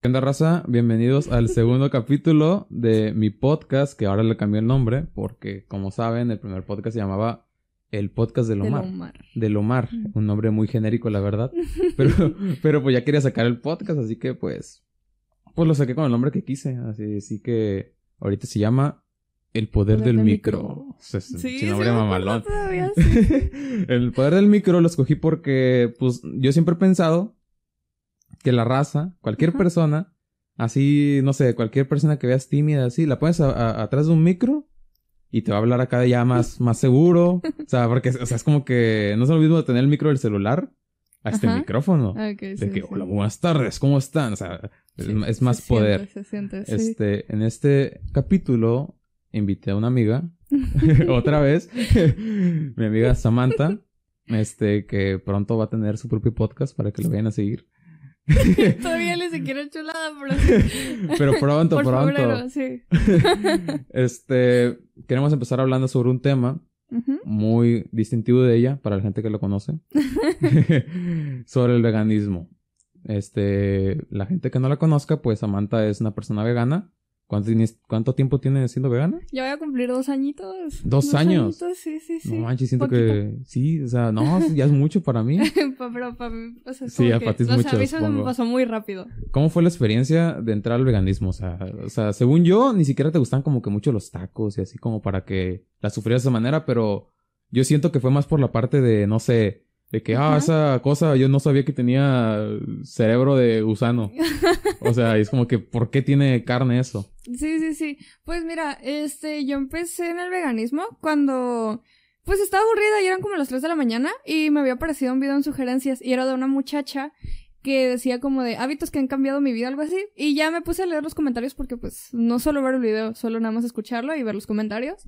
[0.00, 0.62] ¿Qué onda, raza?
[0.68, 5.90] Bienvenidos al segundo capítulo de mi podcast, que ahora le cambié el nombre, porque, como
[5.90, 7.48] saben, el primer podcast se llamaba
[7.90, 8.84] El Podcast de Lomar.
[8.84, 9.24] De Lomar.
[9.34, 11.50] De Lomar, un nombre muy genérico, la verdad.
[11.96, 12.32] Pero,
[12.62, 14.84] pero pues ya quería sacar el podcast, así que pues,
[15.56, 16.76] pues lo saqué con el nombre que quise.
[16.76, 19.02] Así, así que ahorita se llama
[19.52, 20.94] El Poder, del, Micro.
[21.64, 22.44] Nombre mamalón.
[22.44, 23.40] todavía, sí.
[23.88, 27.37] el poder del micro lo escogí porque, pues, yo siempre he pensado
[28.42, 29.58] que la raza, cualquier Ajá.
[29.58, 30.12] persona,
[30.56, 34.12] así, no sé, cualquier persona que veas tímida, así, la pones a- a- atrás de
[34.12, 34.68] un micro
[35.30, 37.40] y te va a hablar acá ya más, más seguro.
[37.42, 40.08] O sea, porque, o sea, es como que no es lo mismo tener el micro
[40.08, 40.70] del celular
[41.24, 41.58] a este Ajá.
[41.58, 42.10] micrófono.
[42.10, 42.86] Ok, De sí, que, sí.
[42.90, 44.32] hola, buenas tardes, ¿cómo están?
[44.32, 46.06] O sea, es, Sí, es se más poder.
[46.08, 46.62] se siente.
[46.66, 48.96] Este, en este capítulo
[49.32, 50.28] invité a una amiga,
[51.08, 51.68] otra vez,
[52.76, 53.78] mi amiga Samantha,
[54.26, 57.66] este, que pronto va a tener su propio podcast para que lo vayan a seguir.
[58.82, 60.58] Todavía ni siquiera he chulada, pero.
[61.16, 62.06] Pero pronto, Por pronto.
[62.06, 62.82] febrero, sí.
[63.90, 66.60] Este, queremos empezar hablando sobre un tema
[67.24, 69.78] muy distintivo de ella, para la gente que lo conoce,
[71.46, 72.48] sobre el veganismo.
[73.04, 76.90] Este, la gente que no la conozca, pues Samantha es una persona vegana.
[77.28, 79.20] ¿Cuánto, tiempo tiene siendo vegana?
[79.30, 80.80] Ya voy a cumplir dos añitos.
[80.82, 81.60] ¿Dos años?
[81.62, 82.32] añitos, sí, sí, sí.
[82.32, 83.04] No manches, siento Poquito.
[83.12, 84.22] que sí, o sea, no,
[84.54, 85.38] ya es mucho para mí.
[85.92, 88.16] Pero para mí, o sea, es Sí, como que- es o sea, mucho, a mí
[88.16, 89.06] me pasó muy rápido.
[89.30, 91.28] ¿Cómo fue la experiencia de entrar al veganismo?
[91.28, 94.56] O sea, o sea, según yo, ni siquiera te gustan como que mucho los tacos
[94.56, 97.08] y así como para que la sufrieras de esa manera, pero
[97.50, 100.36] yo siento que fue más por la parte de, no sé, de que, ah, Ajá.
[100.38, 102.38] esa cosa, yo no sabía que tenía
[102.84, 104.10] cerebro de gusano.
[104.80, 107.10] O sea, es como que, ¿por qué tiene carne eso?
[107.24, 107.98] Sí, sí, sí.
[108.24, 111.82] Pues mira, este, yo empecé en el veganismo cuando,
[112.24, 115.12] pues estaba aburrida y eran como las 3 de la mañana y me había aparecido
[115.12, 117.12] un video en sugerencias y era de una muchacha
[117.62, 119.96] que decía como de hábitos que han cambiado mi vida, algo así.
[120.16, 123.14] Y ya me puse a leer los comentarios porque pues no solo ver el video,
[123.14, 125.02] solo nada más escucharlo y ver los comentarios.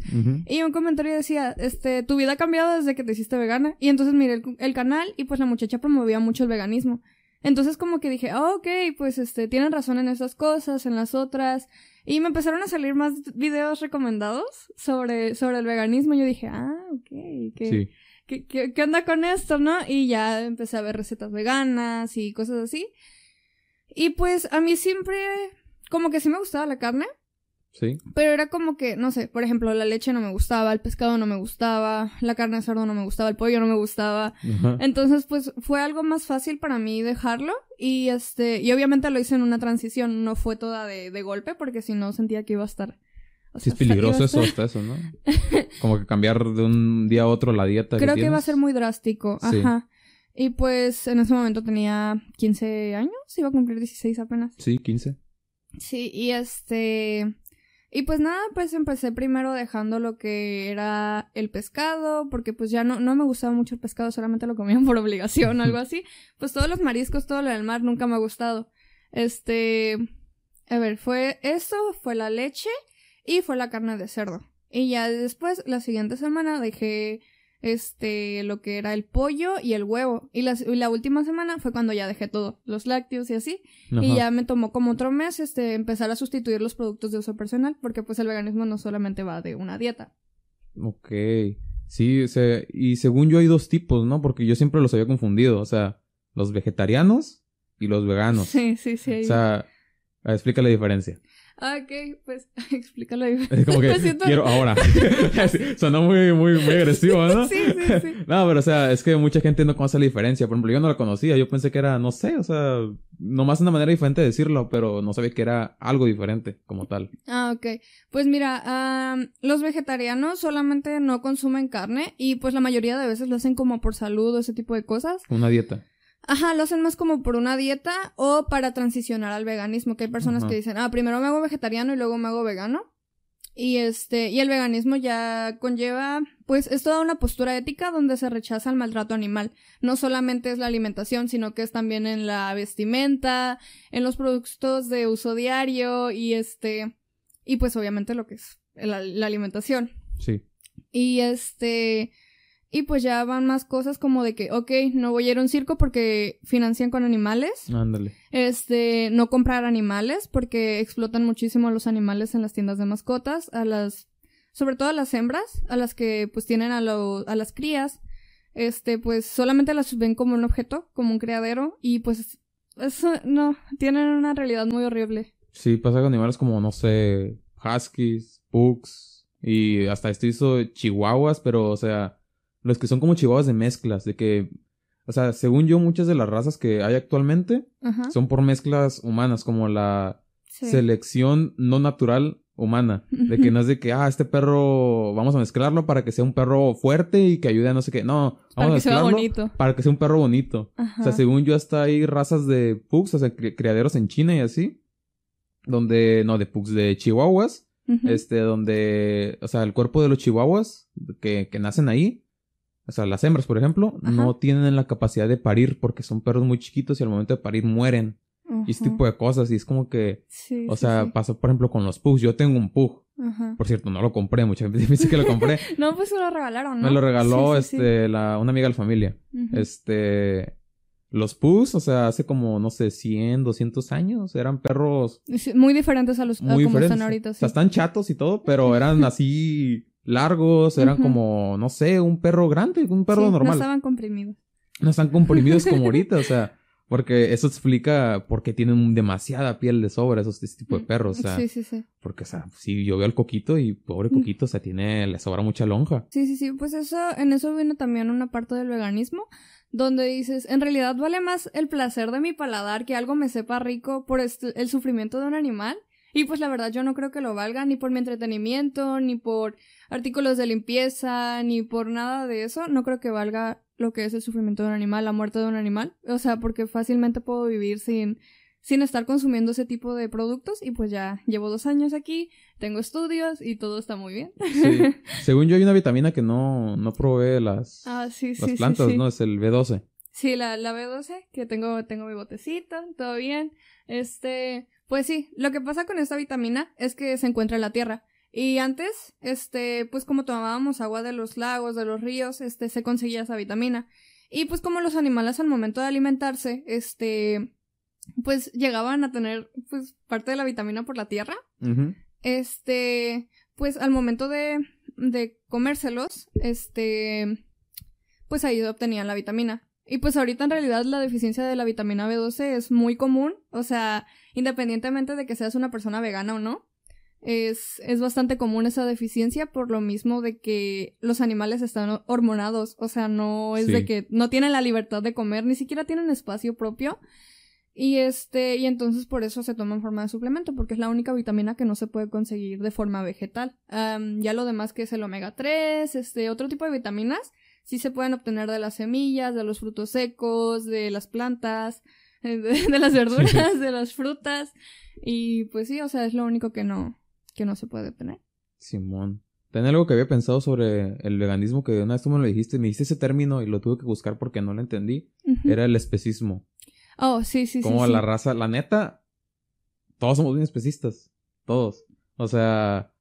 [0.47, 3.77] Y un comentario decía, este, tu vida ha cambiado desde que te hiciste vegana.
[3.79, 7.03] Y entonces miré el, el canal y pues la muchacha promovía mucho el veganismo.
[7.43, 8.67] Entonces como que dije, ah, ok,
[8.99, 11.69] pues este, tienen razón en esas cosas, en las otras.
[12.05, 16.15] Y me empezaron a salir más videos recomendados sobre, sobre el veganismo.
[16.15, 17.09] Yo dije, ah, ok,
[17.57, 17.91] ¿qué, Sí.
[18.27, 19.79] ¿qué, qué, qué onda con esto, no?
[19.89, 22.87] Y ya empecé a ver recetas veganas y cosas así.
[23.95, 25.17] Y pues a mí siempre,
[25.91, 27.07] como que sí me gustaba la carne.
[27.73, 27.99] Sí.
[28.15, 31.19] Pero era como que, no sé, por ejemplo, la leche no me gustaba, el pescado
[31.19, 34.35] no me gustaba, la carne de cerdo no me gustaba, el pollo no me gustaba.
[34.43, 34.77] Ajá.
[34.81, 39.37] Entonces, pues fue algo más fácil para mí dejarlo y este, y obviamente lo hice
[39.37, 42.63] en una transición, no fue toda de, de golpe porque si no sentía que iba
[42.63, 42.99] a estar...
[43.57, 44.97] Sí, es peligroso eso, hasta eso, ¿no?
[45.81, 47.97] Como que cambiar de un día a otro la dieta.
[47.99, 48.31] Creo que tienes.
[48.31, 49.61] iba a ser muy drástico, Sí.
[49.61, 49.89] ajá.
[50.35, 54.53] Y pues en ese momento tenía 15 años, iba a cumplir 16 apenas.
[54.59, 55.17] Sí, 15.
[55.79, 57.35] Sí, y este...
[57.91, 62.85] Y pues nada, pues empecé primero dejando lo que era el pescado, porque pues ya
[62.85, 66.05] no, no me gustaba mucho el pescado, solamente lo comía por obligación o algo así.
[66.39, 68.71] Pues todos los mariscos, todo lo del mar nunca me ha gustado.
[69.13, 69.97] Este...
[70.69, 72.71] A ver, fue eso, fue la leche
[73.27, 74.49] y fue la carne de cerdo.
[74.71, 77.23] Y ya después, la siguiente semana, dejé
[77.63, 80.31] este lo que era el pollo y el huevo.
[80.33, 83.63] Y la, y la última semana fue cuando ya dejé todo, los lácteos y así.
[83.91, 87.37] Y ya me tomó como otro mes este empezar a sustituir los productos de uso
[87.37, 90.15] personal, porque pues el veganismo no solamente va de una dieta.
[90.81, 91.13] Ok.
[91.87, 94.23] Sí, o sea, y según yo hay dos tipos, ¿no?
[94.23, 95.61] Porque yo siempre los había confundido.
[95.61, 96.01] O sea,
[96.35, 97.45] los vegetarianos
[97.79, 98.49] y los veganos.
[98.49, 99.23] Sí, sí, sí.
[99.23, 99.67] O sea,
[100.25, 101.19] explica la diferencia.
[101.61, 103.47] Ah, ok, pues explícalo ahí.
[103.51, 104.75] Es como que siento- quiero ahora.
[105.77, 107.47] Sonó muy, muy, muy agresivo, ¿no?
[107.49, 108.15] Sí, sí, sí.
[108.27, 110.47] No, pero o sea, es que mucha gente no conoce la diferencia.
[110.47, 111.37] Por ejemplo, yo no la conocía.
[111.37, 112.79] Yo pensé que era, no sé, o sea,
[113.19, 117.11] nomás una manera diferente de decirlo, pero no sabía que era algo diferente como tal.
[117.27, 117.67] Ah, ok.
[118.11, 123.29] Pues mira, am, los vegetarianos solamente no consumen carne y pues la mayoría de veces
[123.29, 125.23] lo hacen como por salud o ese tipo de cosas.
[125.29, 125.85] Una dieta.
[126.31, 130.11] Ajá, lo hacen más como por una dieta o para transicionar al veganismo, que hay
[130.11, 132.95] personas que dicen, ah, primero me hago vegetariano y luego me hago vegano.
[133.53, 138.31] Y este, y el veganismo ya conlleva, pues es toda una postura ética donde se
[138.31, 139.51] rechaza el maltrato animal.
[139.81, 143.59] No solamente es la alimentación, sino que es también en la vestimenta,
[143.91, 146.97] en los productos de uso diario y este,
[147.45, 149.91] y pues obviamente lo que es la, la alimentación.
[150.21, 150.45] Sí.
[150.93, 152.13] Y este.
[152.73, 155.43] Y pues ya van más cosas como de que, ok, no voy a ir a
[155.43, 157.69] un circo porque financian con animales.
[157.73, 158.15] Ándale.
[158.31, 163.49] Este, no comprar animales porque explotan muchísimo a los animales en las tiendas de mascotas,
[163.53, 164.09] a las,
[164.53, 168.01] sobre todo a las hembras, a las que pues tienen a, lo- a las crías,
[168.55, 172.39] este, pues solamente las ven como un objeto, como un criadero y pues,
[172.77, 175.35] eso, no, tienen una realidad muy horrible.
[175.51, 181.69] Sí, pasa con animales como, no sé, huskies, pugs, y hasta esto hizo chihuahuas, pero,
[181.71, 182.20] o sea,
[182.63, 184.51] los que son como chihuahuas de mezclas, de que,
[185.07, 187.67] o sea, según yo, muchas de las razas que hay actualmente
[188.13, 190.23] son por mezclas humanas, como la
[190.53, 190.67] Sí.
[190.67, 193.05] selección no natural humana.
[193.11, 196.25] De que no es de que, ah, este perro, vamos a mezclarlo para que sea
[196.25, 198.05] un perro fuerte y que ayude a no sé qué.
[198.05, 199.51] No, vamos Para a que sea mezclarlo bonito.
[199.57, 200.73] para que sea un perro bonito.
[200.77, 201.01] Ajá.
[201.01, 204.35] O sea, según yo, hasta hay razas de pugs, o sea, cri- criaderos en China
[204.37, 204.83] y así.
[205.67, 207.67] Donde, no, de pugs, de chihuahuas.
[208.05, 210.89] Este, donde, o sea, el cuerpo de los chihuahuas
[211.21, 212.25] que, que nacen ahí,
[212.91, 214.11] o sea, las hembras, por ejemplo, Ajá.
[214.13, 217.43] no tienen la capacidad de parir porque son perros muy chiquitos y al momento de
[217.43, 218.19] parir mueren.
[218.67, 219.49] Y ese tipo de cosas.
[219.53, 221.11] Y es como que, Sí, o sí, sea, sí.
[221.15, 222.21] pasó, por ejemplo, con los pugs.
[222.21, 223.05] Yo tengo un pug.
[223.17, 223.55] Ajá.
[223.57, 224.45] Por cierto, no lo compré.
[224.45, 225.61] Mucha gente dice que lo compré.
[225.79, 226.89] No, pues se lo regalaron, ¿no?
[226.89, 229.17] Me lo regaló, este, la, una amiga de la familia.
[229.53, 230.57] Este,
[231.11, 235.23] los pugs, o sea, hace como, no sé, 100, 200 años, eran perros
[235.55, 236.91] Muy diferentes a los a muy como diferentes.
[236.93, 241.69] están ahorita, O sea, están chatos y todo, pero eran así largos, eran como, no
[241.69, 243.53] sé, un perro grande, un perro Sí, normal.
[243.53, 244.37] No estaban comprimidos.
[244.81, 246.57] No están comprimidos como ahorita, o sea,
[246.89, 251.19] porque eso explica por qué tienen demasiada piel de sobra esos ese tipo de perros,
[251.21, 251.85] o sea, Sí, sí, sí.
[252.01, 254.15] porque, o sea, si yo veo al coquito y pobre Mm.
[254.15, 256.07] coquito, o sea, tiene, le sobra mucha lonja.
[256.11, 256.53] Sí, sí, sí.
[256.53, 259.25] Pues eso, en eso viene también una parte del veganismo,
[259.71, 263.61] donde dices, en realidad vale más el placer de mi paladar que algo me sepa
[263.61, 265.77] rico por este- el sufrimiento de un animal.
[266.13, 269.17] Y pues la verdad yo no creo que lo valga ni por mi entretenimiento, ni
[269.17, 269.57] por
[269.89, 272.69] artículos de limpieza, ni por nada de eso.
[272.69, 275.47] No creo que valga lo que es el sufrimiento de un animal, la muerte de
[275.47, 275.97] un animal.
[276.07, 278.19] O sea, porque fácilmente puedo vivir sin,
[278.61, 280.63] sin estar consumiendo ese tipo de productos.
[280.63, 284.33] Y pues ya llevo dos años aquí, tengo estudios y todo está muy bien.
[284.53, 284.81] Sí.
[285.23, 288.57] Según yo hay una vitamina que no, no provee las, Ah, sí, sí, las sí,
[288.57, 288.95] plantas.
[288.95, 289.09] ¿no?
[289.09, 289.83] Es el B12.
[290.13, 293.53] Sí, la, la B12, que tengo, tengo mi botecito, todo bien.
[293.87, 297.71] Este, pues sí, lo que pasa con esta vitamina es que se encuentra en la
[297.71, 298.03] tierra.
[298.33, 302.83] Y antes, este, pues como tomábamos agua de los lagos, de los ríos, este, se
[302.83, 303.87] conseguía esa vitamina.
[304.31, 307.55] Y pues como los animales al momento de alimentarse, este,
[308.25, 311.37] pues llegaban a tener, pues, parte de la vitamina por la tierra.
[312.23, 314.59] Este, pues al momento de,
[314.97, 317.45] de comérselos, este,
[318.27, 319.71] pues ahí obtenían la vitamina.
[319.87, 323.63] Y pues ahorita en realidad la deficiencia de la vitamina B12 es muy común, o
[323.63, 326.67] sea, independientemente de que seas una persona vegana o no,
[327.23, 332.77] es, es bastante común esa deficiencia por lo mismo de que los animales están hormonados,
[332.79, 333.73] o sea, no es Sí.
[333.73, 336.99] de que no tienen la libertad de comer, ni siquiera tienen espacio propio.
[337.73, 340.89] Y este, y entonces por eso se toma en forma de suplemento, porque es la
[340.89, 343.57] única vitamina que no se puede conseguir de forma vegetal.
[343.69, 347.31] Ya lo demás que es el omega 3, este, otro tipo de vitaminas,
[347.65, 351.83] sí se pueden obtener de las semillas, de los frutos secos, de las plantas,
[352.23, 354.53] de, las verduras, de las frutas.
[355.03, 357.01] Y pues sí, o sea, es lo único que no,
[357.35, 358.21] que no se puede obtener.
[358.59, 359.23] Simón.
[359.51, 362.61] Tenía algo que había pensado sobre el veganismo que una vez tú me lo dijiste,
[362.61, 365.11] me dijiste ese término y lo tuve que buscar porque no lo entendí.
[365.45, 366.47] Era el especismo.
[366.97, 367.63] Oh, sí, sí, sí.
[367.63, 367.91] Como sí.
[367.91, 369.03] la raza, la neta,
[369.99, 371.11] todos somos bien especistas.
[371.47, 371.85] Todos.
[372.17, 372.93] O sea,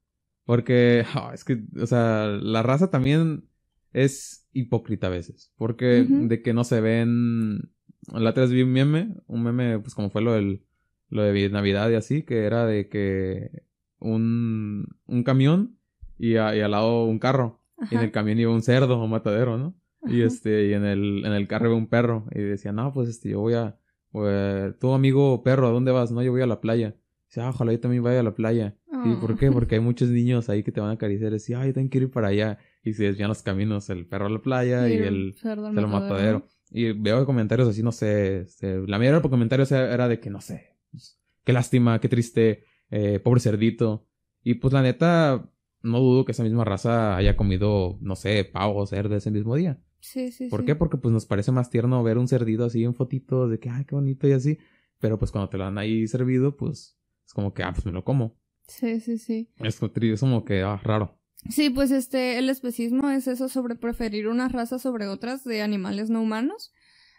[0.44, 3.48] porque, ah, es que, o sea, la raza también
[3.92, 5.52] es hipócrita a veces.
[5.56, 7.72] Porque de que no se ven.
[8.12, 10.62] La otra vez vi un meme, un meme, pues como fue lo del,
[11.10, 13.62] lo de Navidad y así, que era de que
[13.98, 15.76] un, un camión
[16.18, 17.60] y, a- y al lado un carro.
[17.90, 19.74] Y en el camión iba un cerdo o matadero, ¿no?
[20.06, 22.26] Y este, y en el, en el carro iba un perro.
[22.34, 23.78] Y decía, no, pues este, yo voy a,
[24.12, 26.10] pues, tu amigo perro, ¿a dónde vas?
[26.12, 26.94] No, yo voy a la playa.
[27.28, 28.76] Dice, ah, ojalá yo también vaya a la playa.
[29.04, 29.36] ¿Y por Oh.
[29.36, 29.50] qué?
[29.50, 31.30] Porque hay muchos niños ahí que te van a acariciar.
[31.32, 32.58] Decía, ay, yo también quiero ir para allá.
[32.82, 35.86] Y se desvían los caminos, el perro a la playa y, el, cerdo al el
[35.86, 36.46] matadero.
[36.70, 40.30] Y veo comentarios así, no sé, este, la mayoría de los comentarios era, de que,
[40.30, 44.06] no sé, pues, qué lástima, qué triste, eh, pobre cerdito.
[44.42, 45.50] Y pues la neta,
[45.82, 49.56] no dudo que esa misma raza haya comido, no sé, pavo o cerdo ese mismo
[49.56, 49.82] día.
[49.98, 50.66] Sí, sí, ¿Por sí.
[50.66, 50.74] qué?
[50.76, 53.84] Porque pues nos parece más tierno ver un cerdito así en fotitos de que, ay,
[53.84, 54.58] qué bonito y así.
[54.98, 57.92] Pero pues cuando te lo han ahí servido, pues es como que, ah, pues me
[57.92, 58.38] lo como.
[58.66, 59.50] Sí, sí, sí.
[59.58, 61.19] Es es como que, ah, raro.
[61.48, 66.10] Sí, pues este, el especismo es eso sobre preferir unas razas sobre otras de animales
[66.10, 66.72] no humanos.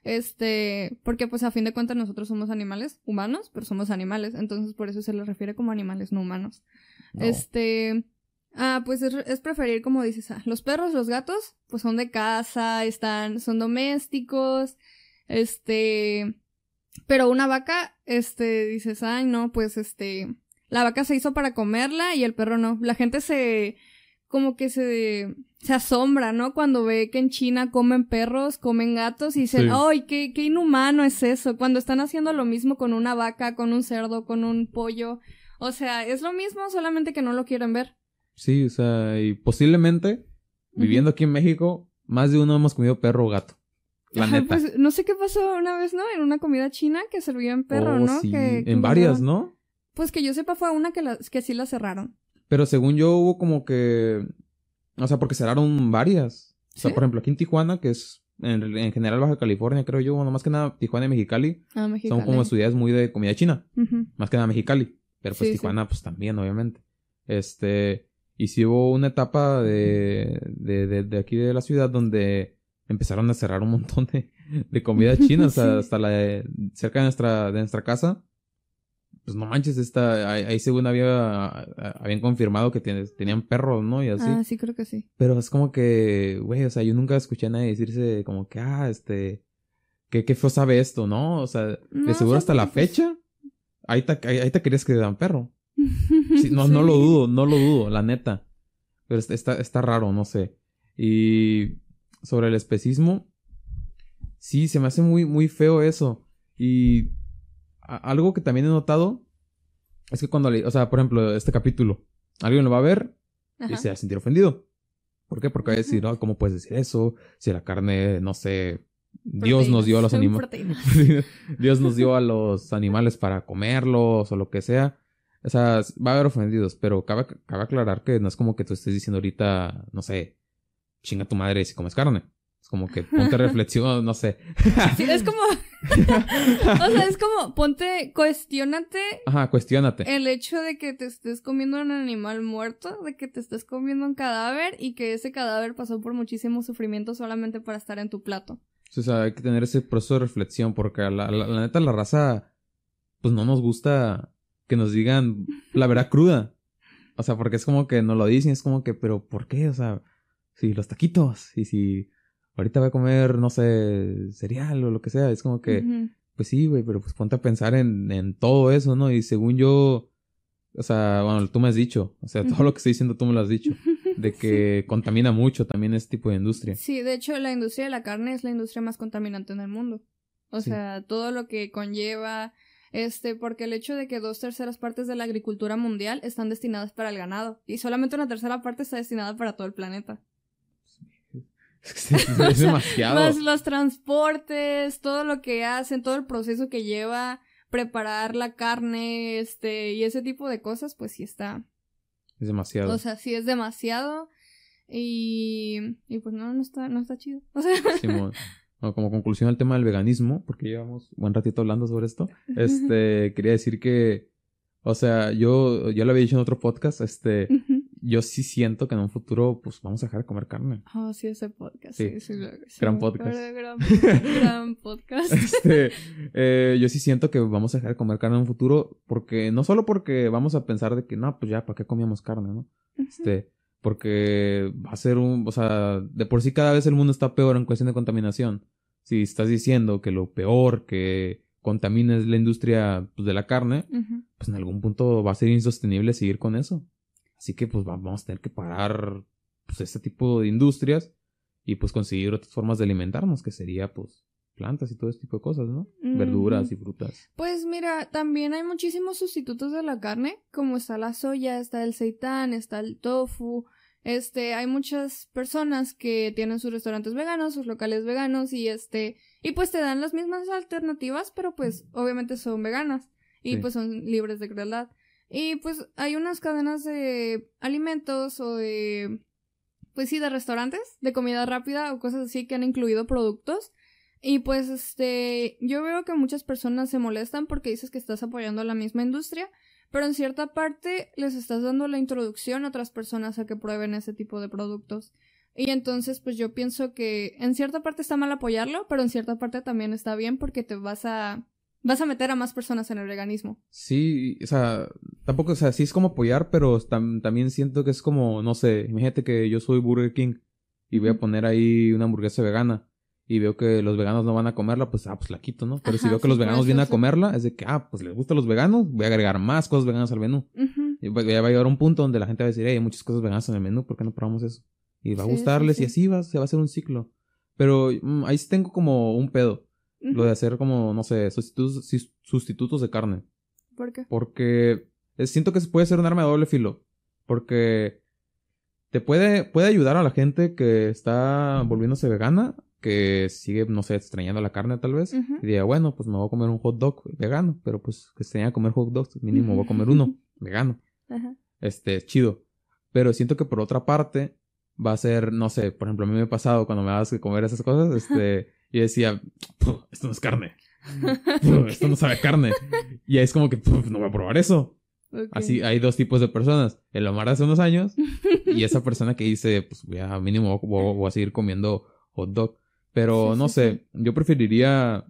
[0.04, 4.74] Este, porque pues a fin de cuentas nosotros somos animales humanos, pero somos animales, entonces
[4.74, 6.63] por eso se les refiere como animales no humanos.
[7.13, 7.25] No.
[7.25, 8.04] Este,
[8.56, 12.10] ah, pues es, es preferir como dices, ah, los perros, los gatos, pues son de
[12.10, 14.75] casa, están, son domésticos,
[15.28, 16.36] este,
[17.06, 20.36] pero una vaca, este, dices, ay no, pues este,
[20.70, 22.80] la vaca se hizo para comerla y el perro no.
[22.82, 23.78] La gente se
[24.32, 26.54] como que se, se asombra, ¿no?
[26.56, 29.70] Cuando ve que en China comen perros, comen gatos y dicen, Sí.
[29.72, 31.58] ¡ay, qué, qué inhumano es eso!
[31.58, 35.20] Cuando están haciendo lo mismo con una vaca, con un cerdo, con un pollo.
[35.60, 37.96] O sea, es lo mismo, solamente que no lo quieren ver.
[38.36, 40.26] Sí, o sea, y posiblemente,
[40.72, 43.56] viviendo aquí en México, más de uno hemos comido perro o gato.
[44.14, 44.48] La Ajá, neta.
[44.48, 46.02] pues, no sé qué pasó una vez, ¿no?
[46.16, 48.20] En una comida china que servían perro, Oh, ¿no?
[48.22, 48.32] sí.
[48.32, 49.56] Que- que en varias, ¿no?
[49.94, 52.18] Pues que yo sepa fue una que, la, que sí la cerraron.
[52.51, 54.27] Pero según yo hubo como que...
[54.98, 56.58] O sea, porque cerraron varias.
[56.75, 60.01] O sea, por ejemplo, aquí en Tijuana, que es en, en general Baja California, creo
[60.01, 62.20] yo, bueno, más que nada Tijuana y Mexicali, Ah, Mexicali.
[62.20, 63.65] son como ciudades muy de comida china.
[64.17, 65.00] Más que nada Mexicali.
[65.22, 65.51] Pero pues Sí, sí.
[65.53, 66.81] Tijuana, pues también, obviamente.
[67.27, 68.10] Este...
[68.38, 73.29] Y sí hubo una etapa de, de, de, de aquí de la ciudad donde empezaron
[73.29, 74.31] a cerrar un montón de,
[74.70, 75.46] de comida china.
[75.46, 75.79] O sea, Sí.
[75.79, 76.43] hasta la
[76.74, 78.24] cerca de nuestra, de nuestra casa.
[79.24, 84.04] Pues no manches, esta, ahí, ahí según había, habían confirmado que tiene- tenían perros, ¿no?
[84.04, 84.24] Y así.
[84.28, 85.08] Ah, sí, creo que sí.
[85.18, 88.60] Pero es como que, güey, o sea, yo nunca escuché a nadie decirse como que,
[88.60, 89.44] ah, este,
[90.10, 91.42] qué, qué feo sabe esto, ¿no?
[91.42, 93.16] O sea, No, de seguro hasta la fecha,
[93.88, 95.51] ahí te, ahí, ahí te querías que te dan perro.
[96.42, 98.44] Sí, no, no lo dudo, no lo dudo, la neta.
[99.08, 100.58] Pero está, está, raro, no sé.
[100.98, 101.78] Y
[102.24, 103.28] sobre el especismo,
[104.40, 106.25] sí, se me hace muy, muy feo eso.
[106.58, 107.10] Y
[107.98, 109.22] algo que también he notado
[110.12, 112.02] es que cuando le, o sea, por ejemplo, este capítulo,
[112.42, 113.16] alguien lo va a ver
[113.70, 114.68] y se va a sentir ofendido.
[115.28, 115.50] ¿Por qué?
[115.50, 117.16] Porque va a decir, "Ah, ¿cómo puedes decir eso?
[117.38, 118.84] Si la carne, no sé,
[119.24, 120.50] Dios nos dio a los animales.
[121.60, 124.98] Dios nos dio a los animales para comerlos o lo que sea.
[125.44, 128.64] O sea, va a haber ofendidos, pero cabe, cabe aclarar que no es como que
[128.64, 130.38] tú estés diciendo ahorita, no sé,
[131.02, 132.24] chinga tu madre si comes carne.
[132.62, 134.38] Es como que ponte reflexión, no sé.
[134.98, 135.40] Sí, es como.
[135.90, 140.16] o sea, es como, ponte, cuestiónate Ajá, cuestiónate.
[140.16, 144.06] el hecho de que te estés comiendo un animal muerto, de que te estés comiendo
[144.06, 148.22] un cadáver y que ese cadáver pasó por muchísimo sufrimiento solamente para estar en tu
[148.22, 148.60] plato.
[148.96, 151.92] O sea, hay que tener ese proceso de reflexión porque la, la, la neta la
[151.94, 152.52] raza,
[153.22, 154.34] pues no nos gusta
[154.68, 156.54] que nos digan la verdad cruda.
[157.18, 159.70] O sea, porque es como que nos lo dicen, es como que, pero ¿por qué?
[159.70, 160.02] O sea,
[160.54, 162.10] si los taquitos y si
[162.58, 166.48] ahorita voy a comer, no sé, cereal o lo que sea, es como que, pues
[166.48, 169.12] sí, güey, pero pues ponte a pensar en, en todo eso, ¿no?
[169.12, 170.10] Y según yo,
[170.74, 173.25] o sea, bueno, tú me has dicho, o sea, todo lo que estoy diciendo tú
[173.25, 173.72] me lo has dicho,
[174.17, 176.75] de que contamina mucho también este tipo de industria.
[176.75, 179.67] Sí, de hecho, la industria de la carne es la industria más contaminante en el
[179.67, 180.01] mundo.
[180.50, 180.70] O Sí.
[180.72, 182.53] sea, todo lo que conlleva,
[182.91, 186.91] este, porque el hecho de que dos terceras partes de la agricultura mundial están destinadas
[186.91, 190.22] para el ganado y solamente una tercera parte está destinada para todo el planeta.
[191.96, 193.16] Es, demasiado.
[193.16, 199.40] Más los transportes, todo lo que hacen, todo el proceso que lleva preparar la carne,
[199.40, 201.66] este, y ese tipo de cosas, pues sí está.
[202.40, 202.94] Es demasiado.
[202.94, 204.30] O sea, sí es demasiado.
[204.88, 207.42] Y, y pues no, no está, no está chido.
[207.54, 207.74] O sea.
[208.82, 213.32] Bueno, como conclusión al tema del veganismo, porque llevamos buen ratito hablando sobre esto, este,
[213.36, 214.32] quería decir que,
[214.82, 217.48] o sea, yo ya lo había dicho en otro podcast, este,
[218.01, 220.84] yo sí siento que en un futuro, pues, vamos a dejar de comer carne.
[220.96, 221.98] Oh, sí, ese podcast.
[221.98, 222.20] Sí.
[222.20, 223.38] Sí, sí, sí, Gran podcast.
[223.38, 225.31] Gran, gran podcast.
[225.31, 225.91] Este,
[226.34, 229.51] eh, yo sí siento que vamos a dejar de comer carne en un futuro, porque,
[229.51, 232.50] no solo porque vamos a pensar de que, no, pues ya, ¿para qué comíamos carne,
[232.50, 232.67] no?
[232.98, 237.12] Este, porque va a ser un, o sea, de por sí cada vez el mundo
[237.12, 238.65] está peor en cuestión de contaminación.
[239.03, 243.86] Si estás diciendo que lo peor que contamina es la industria pues, de la carne,
[244.38, 246.86] pues en algún punto va a ser insostenible seguir con eso.
[247.42, 249.26] Así que pues va- vamos a tener que parar
[249.66, 251.12] pues este tipo de industrias
[251.66, 255.38] y pues conseguir otras formas de alimentarnos, que sería pues plantas y todo este tipo
[255.38, 255.88] de cosas, ¿no?
[256.04, 257.30] Verduras y frutas.
[257.36, 261.96] Pues mira, también hay muchísimos sustitutos de la carne, como está la soya, está el
[261.96, 263.66] seitán, está el tofu.
[264.04, 269.54] Este, hay muchas personas que tienen sus restaurantes veganos, sus locales veganos y este, y
[269.54, 273.10] pues te dan las mismas alternativas, pero pues obviamente son veganas
[273.42, 273.58] y Sí.
[273.58, 274.90] pues son libres de crueldad.
[275.34, 279.22] Y pues hay unas cadenas de alimentos o de,
[279.94, 283.72] pues sí, de restaurantes, de comida rápida o cosas así que han incluido productos.
[284.20, 288.62] Y pues este, yo veo que muchas personas se molestan porque dices que estás apoyando
[288.62, 289.50] a la misma industria,
[289.90, 293.94] pero en cierta parte les estás dando la introducción a otras personas a que prueben
[293.94, 295.14] ese tipo de productos.
[295.56, 299.40] Y entonces pues yo pienso que en cierta parte está mal apoyarlo, pero en cierta
[299.40, 301.48] parte también está bien porque te vas a
[301.84, 303.60] vas a meter a más personas en el veganismo.
[303.70, 304.88] Sí, o sea,
[305.26, 308.54] tampoco, o sea, sí es como apoyar, pero tam- también siento que es como, no
[308.56, 310.36] sé, imagínate que yo soy Burger King
[310.90, 312.88] y voy a poner ahí una hamburguesa vegana
[313.28, 315.82] y veo que los veganos no van a comerla, pues, ah, pues la quito, ¿no?
[315.82, 318.04] Pero si veo que sí, los veganos vienen a comerla, es de que, ah, pues
[318.04, 320.48] les gustan los veganos, voy a agregar más cosas veganas al menú.
[321.02, 322.74] Y va- ya va a llegar un punto donde la gente va a decir, hey,
[322.74, 324.64] hay muchas cosas veganas en el menú, ¿por qué no probamos eso?
[325.02, 325.84] Y va a Sí, gustarles sí.
[325.84, 327.10] y así va, se va a hacer un ciclo.
[327.58, 329.66] Pero mm, ahí sí tengo como un pedo.
[330.01, 331.89] Lo de hacer como, no sé, sustitutos,
[332.22, 333.24] sustitutos de carne.
[333.75, 334.05] ¿Por qué?
[334.10, 334.88] Porque
[335.20, 336.84] siento que se puede ser un arma de doble filo.
[337.25, 338.01] Porque
[338.89, 343.96] te puede, puede ayudar a la gente que está volviéndose vegana, que sigue, no sé,
[343.96, 345.13] extrañando la carne tal vez.
[345.13, 348.24] Y diga, bueno, pues me voy a comer un hot dog vegano, pero pues que
[348.24, 350.79] extraña comer hot dogs, mínimo voy a comer uno vegano.
[351.08, 351.36] Ajá.
[351.60, 352.43] Este, chido.
[352.91, 354.36] Pero siento que por otra parte
[354.84, 357.12] va a ser, no sé, por ejemplo, a mí me ha pasado cuando me das
[357.12, 359.22] que comer esas cosas, este, y decía,
[359.60, 360.56] "Puf, esto no es carne.
[361.68, 362.54] Esto no sabe a carne.
[363.06, 364.78] Y ahí es como que, "Puf, no voy a probar eso.
[365.32, 366.80] Así hay dos tipos de personas.
[366.92, 367.94] El Omar de hace unos años
[368.46, 372.32] y esa persona que dice, pues voy a mínimo voy, voy a seguir comiendo hot
[372.32, 372.58] dog.
[372.94, 375.06] Pero Sí, no sí, sé, yo preferiría...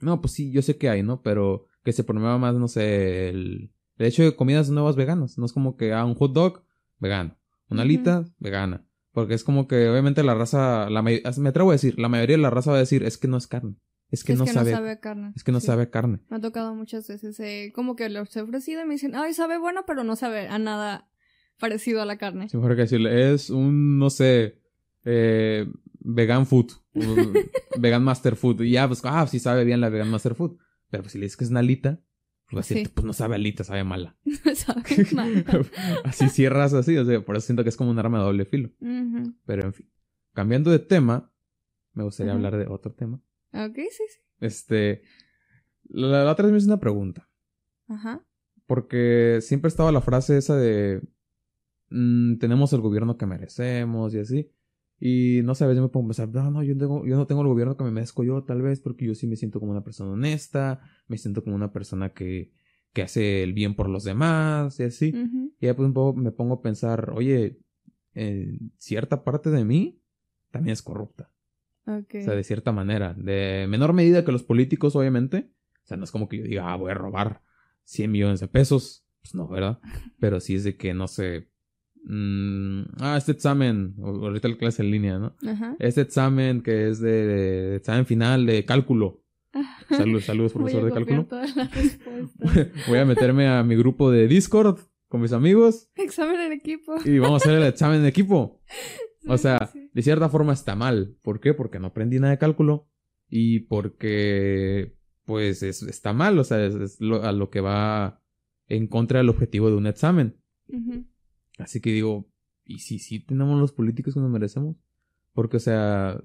[0.00, 1.22] No, pues sí, yo sé que hay, ¿no?
[1.22, 5.38] Pero que se promueva más, no sé, el, el hecho de comidas nuevas veganas.
[5.38, 6.62] No es como que, ah, un hot dog,
[6.98, 7.36] vegano.
[7.70, 8.84] Una alita, vegana.
[9.14, 12.42] Porque es como que obviamente la raza, la me atrevo a decir, la mayoría de
[12.42, 13.76] la raza va a decir, es que no es carne.
[14.10, 15.32] Es que, es no, que sabe, no sabe a carne.
[15.34, 15.66] es que no Sí.
[15.68, 16.20] sabe a carne.
[16.28, 17.38] Me ha tocado muchas veces.
[17.40, 20.48] eh, como que los he ofrecido y me dicen, ay, sabe bueno, pero no sabe
[20.48, 21.08] a nada
[21.58, 22.48] parecido a la carne.
[22.48, 24.60] Sí, mejor que decirle, es un, no sé,
[25.04, 25.66] eh,
[26.00, 26.72] vegan food,
[27.78, 28.60] vegan master food.
[28.62, 30.58] Y ya, pues, ah, sí sabe bien la vegan master food.
[30.90, 32.00] Pero pues si le dices que es una alita,
[32.60, 32.92] a decir, Sí.
[32.94, 34.16] pues no sabe alita, sabe mala.
[34.54, 35.44] sabe mal.
[36.04, 38.44] así cierras así, o sea, por eso siento que es como un arma de doble
[38.44, 38.70] filo.
[39.46, 39.90] Pero en fin,
[40.32, 41.32] cambiando de tema,
[41.92, 43.20] me gustaría hablar de otro tema.
[43.52, 44.20] Ok, sí, sí.
[44.40, 45.02] Este,
[45.88, 47.28] la, la otra vez me hice una pregunta.
[47.88, 48.24] Ajá.
[48.66, 51.02] Porque siempre estaba la frase esa de
[51.90, 54.50] mm, tenemos el gobierno que merecemos y así.
[55.06, 57.26] Y no sé, a veces me pongo a pensar, no, no, yo, tengo, yo no
[57.26, 59.70] tengo el gobierno que me merezco yo, tal vez, porque yo sí me siento como
[59.70, 62.52] una persona honesta, me siento como una persona que,
[62.94, 65.14] que hace el bien por los demás y así.
[65.60, 67.58] Y ya pues un poco me pongo a pensar, oye,
[68.14, 70.00] eh, cierta parte de mí
[70.50, 71.30] también es corrupta.
[71.86, 73.12] O sea, de cierta manera.
[73.12, 75.50] De menor medida que los políticos, obviamente.
[75.82, 77.42] O sea, no es como que yo diga, ah, voy a robar
[77.82, 79.04] 100 millones de pesos.
[79.20, 79.80] Pues no, ¿verdad?
[80.18, 81.50] Pero sí es de que, no sé.
[82.04, 83.94] Mm, ah, este examen.
[84.02, 85.34] Ahorita la clase en línea, ¿no?
[85.46, 85.76] Ajá.
[85.78, 89.22] Este examen que es de, de examen final de cálculo.
[89.88, 91.26] Saludos, saludos, Voy profesor a de cálculo.
[91.26, 92.68] todas las respuestas.
[92.88, 96.96] Voy a meterme a mi grupo de Discord con mis amigos Examen en equipo.
[97.04, 98.60] y vamos a hacer el examen en equipo.
[99.26, 101.16] O sea, sí, de cierta forma está mal.
[101.22, 101.54] ¿Por qué?
[101.54, 102.90] Porque no aprendí nada de cálculo.
[103.30, 106.38] Y porque, pues, es- está mal.
[106.38, 108.20] O sea, es, es lo- a lo que va
[108.68, 110.36] en contra del objetivo de un examen.
[110.68, 111.06] Ujú.
[111.58, 112.28] Así que digo,
[112.64, 114.76] ¿y si sí tenemos los políticos que nos merecemos?
[115.32, 116.20] Porque, o sea,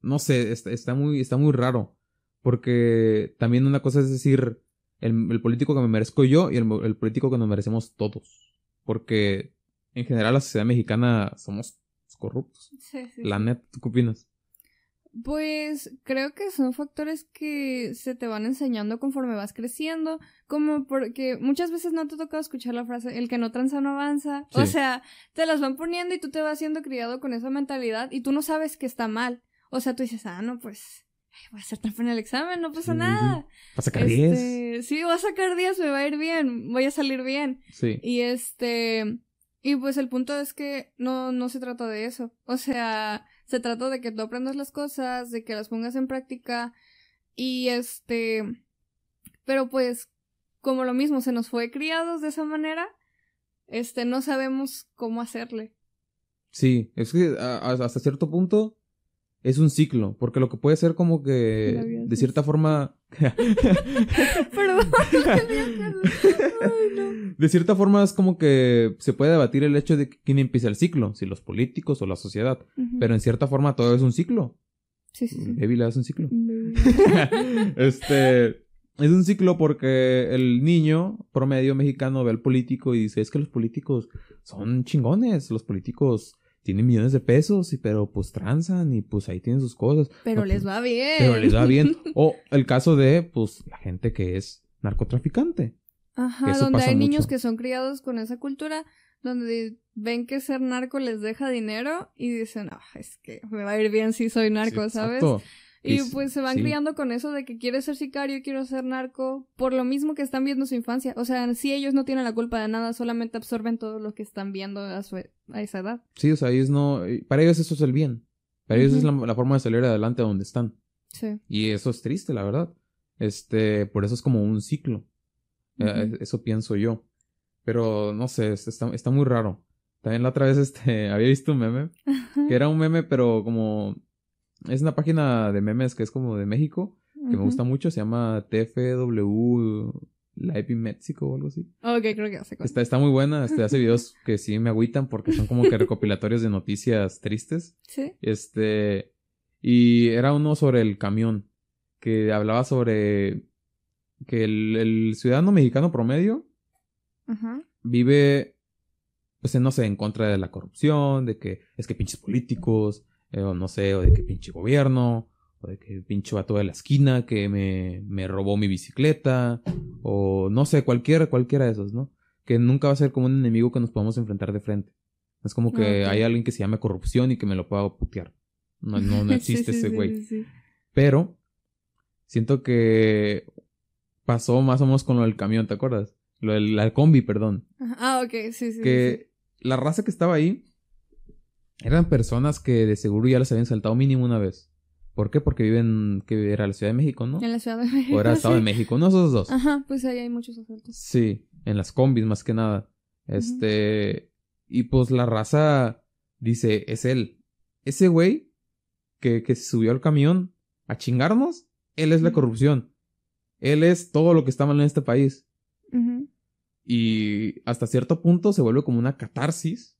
[0.00, 1.96] no sé, está, está muy, está muy raro.
[2.42, 4.60] Porque también una cosa es decir,
[5.00, 8.54] el, el político que me merezco yo y el, el político que nos merecemos todos.
[8.84, 9.54] Porque
[9.94, 11.78] en general la sociedad mexicana somos
[12.18, 12.74] corruptos.
[12.78, 13.44] Sí, sí, La sí.
[13.44, 14.28] net, ¿tú qué opinas?
[15.24, 21.36] Pues creo que son factores que se te van enseñando conforme vas creciendo, como porque
[21.38, 24.46] muchas veces no te toca escuchar la frase, el que no tranza no avanza.
[24.54, 25.02] O sea,
[25.34, 28.32] te las van poniendo y tú te vas siendo criado con esa mentalidad y tú
[28.32, 29.42] no sabes que está mal.
[29.70, 32.60] O sea, tú dices, ah, no, pues ay, voy a hacer trampa en el examen,
[32.60, 33.46] no pasa nada.
[33.76, 34.32] ¿Vas a sacar 10?
[34.32, 37.62] Este, sí, voy a sacar 10, me va a ir bien, voy a salir bien.
[37.70, 37.98] Sí.
[38.02, 39.18] Y este.
[39.62, 42.34] Y pues el punto es que no, no se trata de eso.
[42.44, 46.06] O sea, se trata de que tú aprendas las cosas, de que las pongas en
[46.06, 46.72] práctica.
[47.36, 48.44] Y este.
[49.44, 50.08] Pero pues,
[50.62, 52.86] como lo mismo, se nos fue criados de esa manera.
[53.68, 55.74] Este, no sabemos cómo hacerle.
[56.50, 58.78] Sí, es que a- a- hasta cierto punto
[59.42, 62.96] es un ciclo, porque lo que puede ser como que de cierta forma
[64.54, 64.90] Perdón.
[66.62, 67.34] Ay, no.
[67.36, 70.76] de cierta forma es como que se puede debatir el hecho de quién empieza el
[70.76, 72.58] ciclo, si los políticos o la sociedad,
[72.98, 74.58] pero en cierta forma todo es un ciclo.
[75.12, 75.76] Sí, sí, sí.
[75.76, 76.28] Das un ciclo.
[77.76, 78.62] Este
[78.98, 83.38] es un ciclo porque el niño promedio mexicano ve al político y dice, es que
[83.38, 84.08] los políticos
[84.42, 89.40] son chingones, los políticos tienen millones de pesos, y, pero pues tranzan y pues ahí
[89.40, 90.08] tienen sus cosas.
[90.24, 91.16] Pero No, les pues, va bien.
[91.18, 91.96] Pero les va bien.
[92.14, 95.74] O el caso de, pues, la gente que es narcotraficante.
[96.14, 98.84] Ajá, Eso donde hay niños que son criados con esa cultura,
[99.22, 103.72] donde ven que ser narco les deja dinero y dicen, ah, es que me va
[103.72, 105.22] a ir bien si soy narco, Sí, ¿sabes?
[105.22, 105.42] exacto.
[105.84, 106.62] Y es- pues se van sí.
[106.62, 110.22] criando con eso de que quiere ser sicario, quiero ser narco, por lo mismo que
[110.22, 111.12] están viendo su infancia.
[111.16, 114.22] O sea, sí ellos no tienen la culpa de nada, solamente absorben todo lo que
[114.22, 116.04] están viendo a, su, a esa edad.
[116.14, 117.02] Sí, o sea, ellos no...
[117.28, 118.26] Para ellos eso es el bien.
[118.66, 120.76] Para ellos es la, la forma de salir adelante a donde están.
[121.08, 121.40] Sí.
[121.48, 122.72] Y eso es triste, la verdad.
[123.18, 125.04] Este, por eso es como un ciclo.
[125.78, 127.04] Eh, eso pienso yo.
[127.64, 129.64] Pero no sé, está, está muy raro.
[130.00, 131.90] También la otra vez este, había visto un meme,
[132.48, 133.96] que era un meme, pero como...
[134.68, 138.00] Es una página de memes que es como de México, que me gusta mucho, se
[138.00, 139.92] llama TFW
[140.34, 141.68] Live in Mexico o algo así.
[141.82, 145.08] Ok, creo que hace Está, está muy buena, este, hace videos que sí me agüitan
[145.08, 147.76] porque son como que recopilatorios de noticias tristes.
[147.86, 148.14] Sí.
[148.22, 149.12] Este,
[149.60, 151.46] y era uno sobre el camión,
[152.00, 153.44] que hablaba sobre
[154.26, 156.46] que el, el ciudadano mexicano promedio
[157.82, 158.56] vive,
[159.40, 163.40] pues, no sé, en contra de la corrupción, de que es que pinches políticos, eh,
[163.42, 165.28] o no sé, o de que pinche gobierno,
[165.60, 169.62] o de que pinche vato de la esquina que me, me robó mi bicicleta,
[170.02, 172.12] o no sé, cualquiera, cualquiera de esos, ¿no?
[172.44, 174.92] Que nunca va a ser como un enemigo que nos podamos enfrentar de frente.
[175.44, 176.08] Es como que Ok.
[176.10, 178.32] hay alguien que se llame corrupción y que me lo pueda putear.
[178.80, 180.10] No, no, existe sí, ese güey.
[180.16, 180.46] sí, sí.
[180.92, 181.36] Pero
[182.26, 183.46] siento que
[184.24, 186.16] pasó más o menos con lo del camión, ¿te acuerdas?
[186.40, 187.66] Lo del la combi, perdón.
[187.98, 188.82] Ah, ok, sí, sí.
[188.82, 190.64] Que la raza que estaba ahí
[191.82, 194.70] eran personas que de seguro ya les habían saltado mínimo una vez.
[195.14, 195.40] ¿Por qué?
[195.40, 197.42] Porque viven, que era la Ciudad de México, ¿no?
[197.42, 198.16] En la Ciudad de México.
[198.16, 198.60] O era Estado de.
[198.62, 199.50] México, no esos dos.
[199.50, 200.96] Ajá, pues ahí hay muchos asaltos.
[200.96, 202.88] Sí, en las combis más que nada.
[203.26, 204.32] Este,
[204.68, 206.02] y pues la raza
[206.38, 207.42] dice, es él.
[207.84, 208.52] Ese güey
[209.20, 210.54] que, que se subió al camión
[210.86, 211.66] a chingarnos,
[211.96, 212.92] él es la corrupción.
[213.60, 215.46] Él es todo lo que está mal en este país.
[216.84, 219.91] Y hasta cierto punto se vuelve como una catarsis.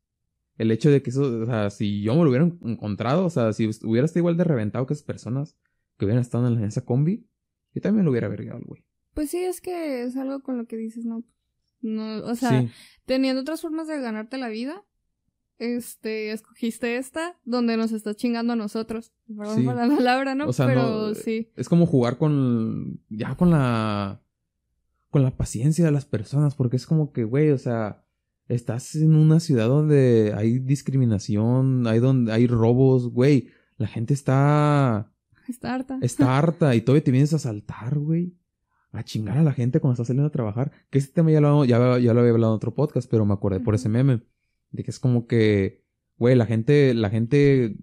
[0.63, 3.53] El hecho de que eso, o sea, si yo me lo hubiera encontrado, o sea,
[3.53, 5.57] si hubiera estado igual de reventado que esas personas
[5.99, 7.27] que hubieran estado en esa combi,
[7.75, 8.85] yo también lo hubiera vergado al güey.
[9.15, 11.25] Pues sí, es que es algo con lo que dices, ¿no?
[11.81, 12.69] No, o sea, Sí,
[13.07, 14.85] teniendo otras formas de ganarte la vida,
[15.59, 19.13] este, escogiste esta, donde nos estás chingando a nosotros.
[19.37, 19.65] Perdón Sí.
[19.65, 20.47] por la palabra, ¿no?
[20.49, 21.51] O sea, Pero no, sí.
[21.57, 24.23] es como jugar con, ya con la,
[25.11, 28.02] con la paciencia de las personas, porque es como que, güey, o sea,
[28.55, 35.13] estás en una ciudad donde hay discriminación, hay donde hay robos, güey, la gente está
[35.49, 35.99] Está harta.
[36.03, 38.35] está harta y todavía te vienes a saltar, güey.
[38.93, 40.71] A chingar a la gente cuando estás saliendo a trabajar.
[40.91, 43.33] Que ese tema ya lo, ya, ya lo había hablado en otro podcast, pero me
[43.33, 44.23] acordé por ese meme.
[44.71, 45.83] De que es como que,
[46.19, 47.77] güey, la gente, la gente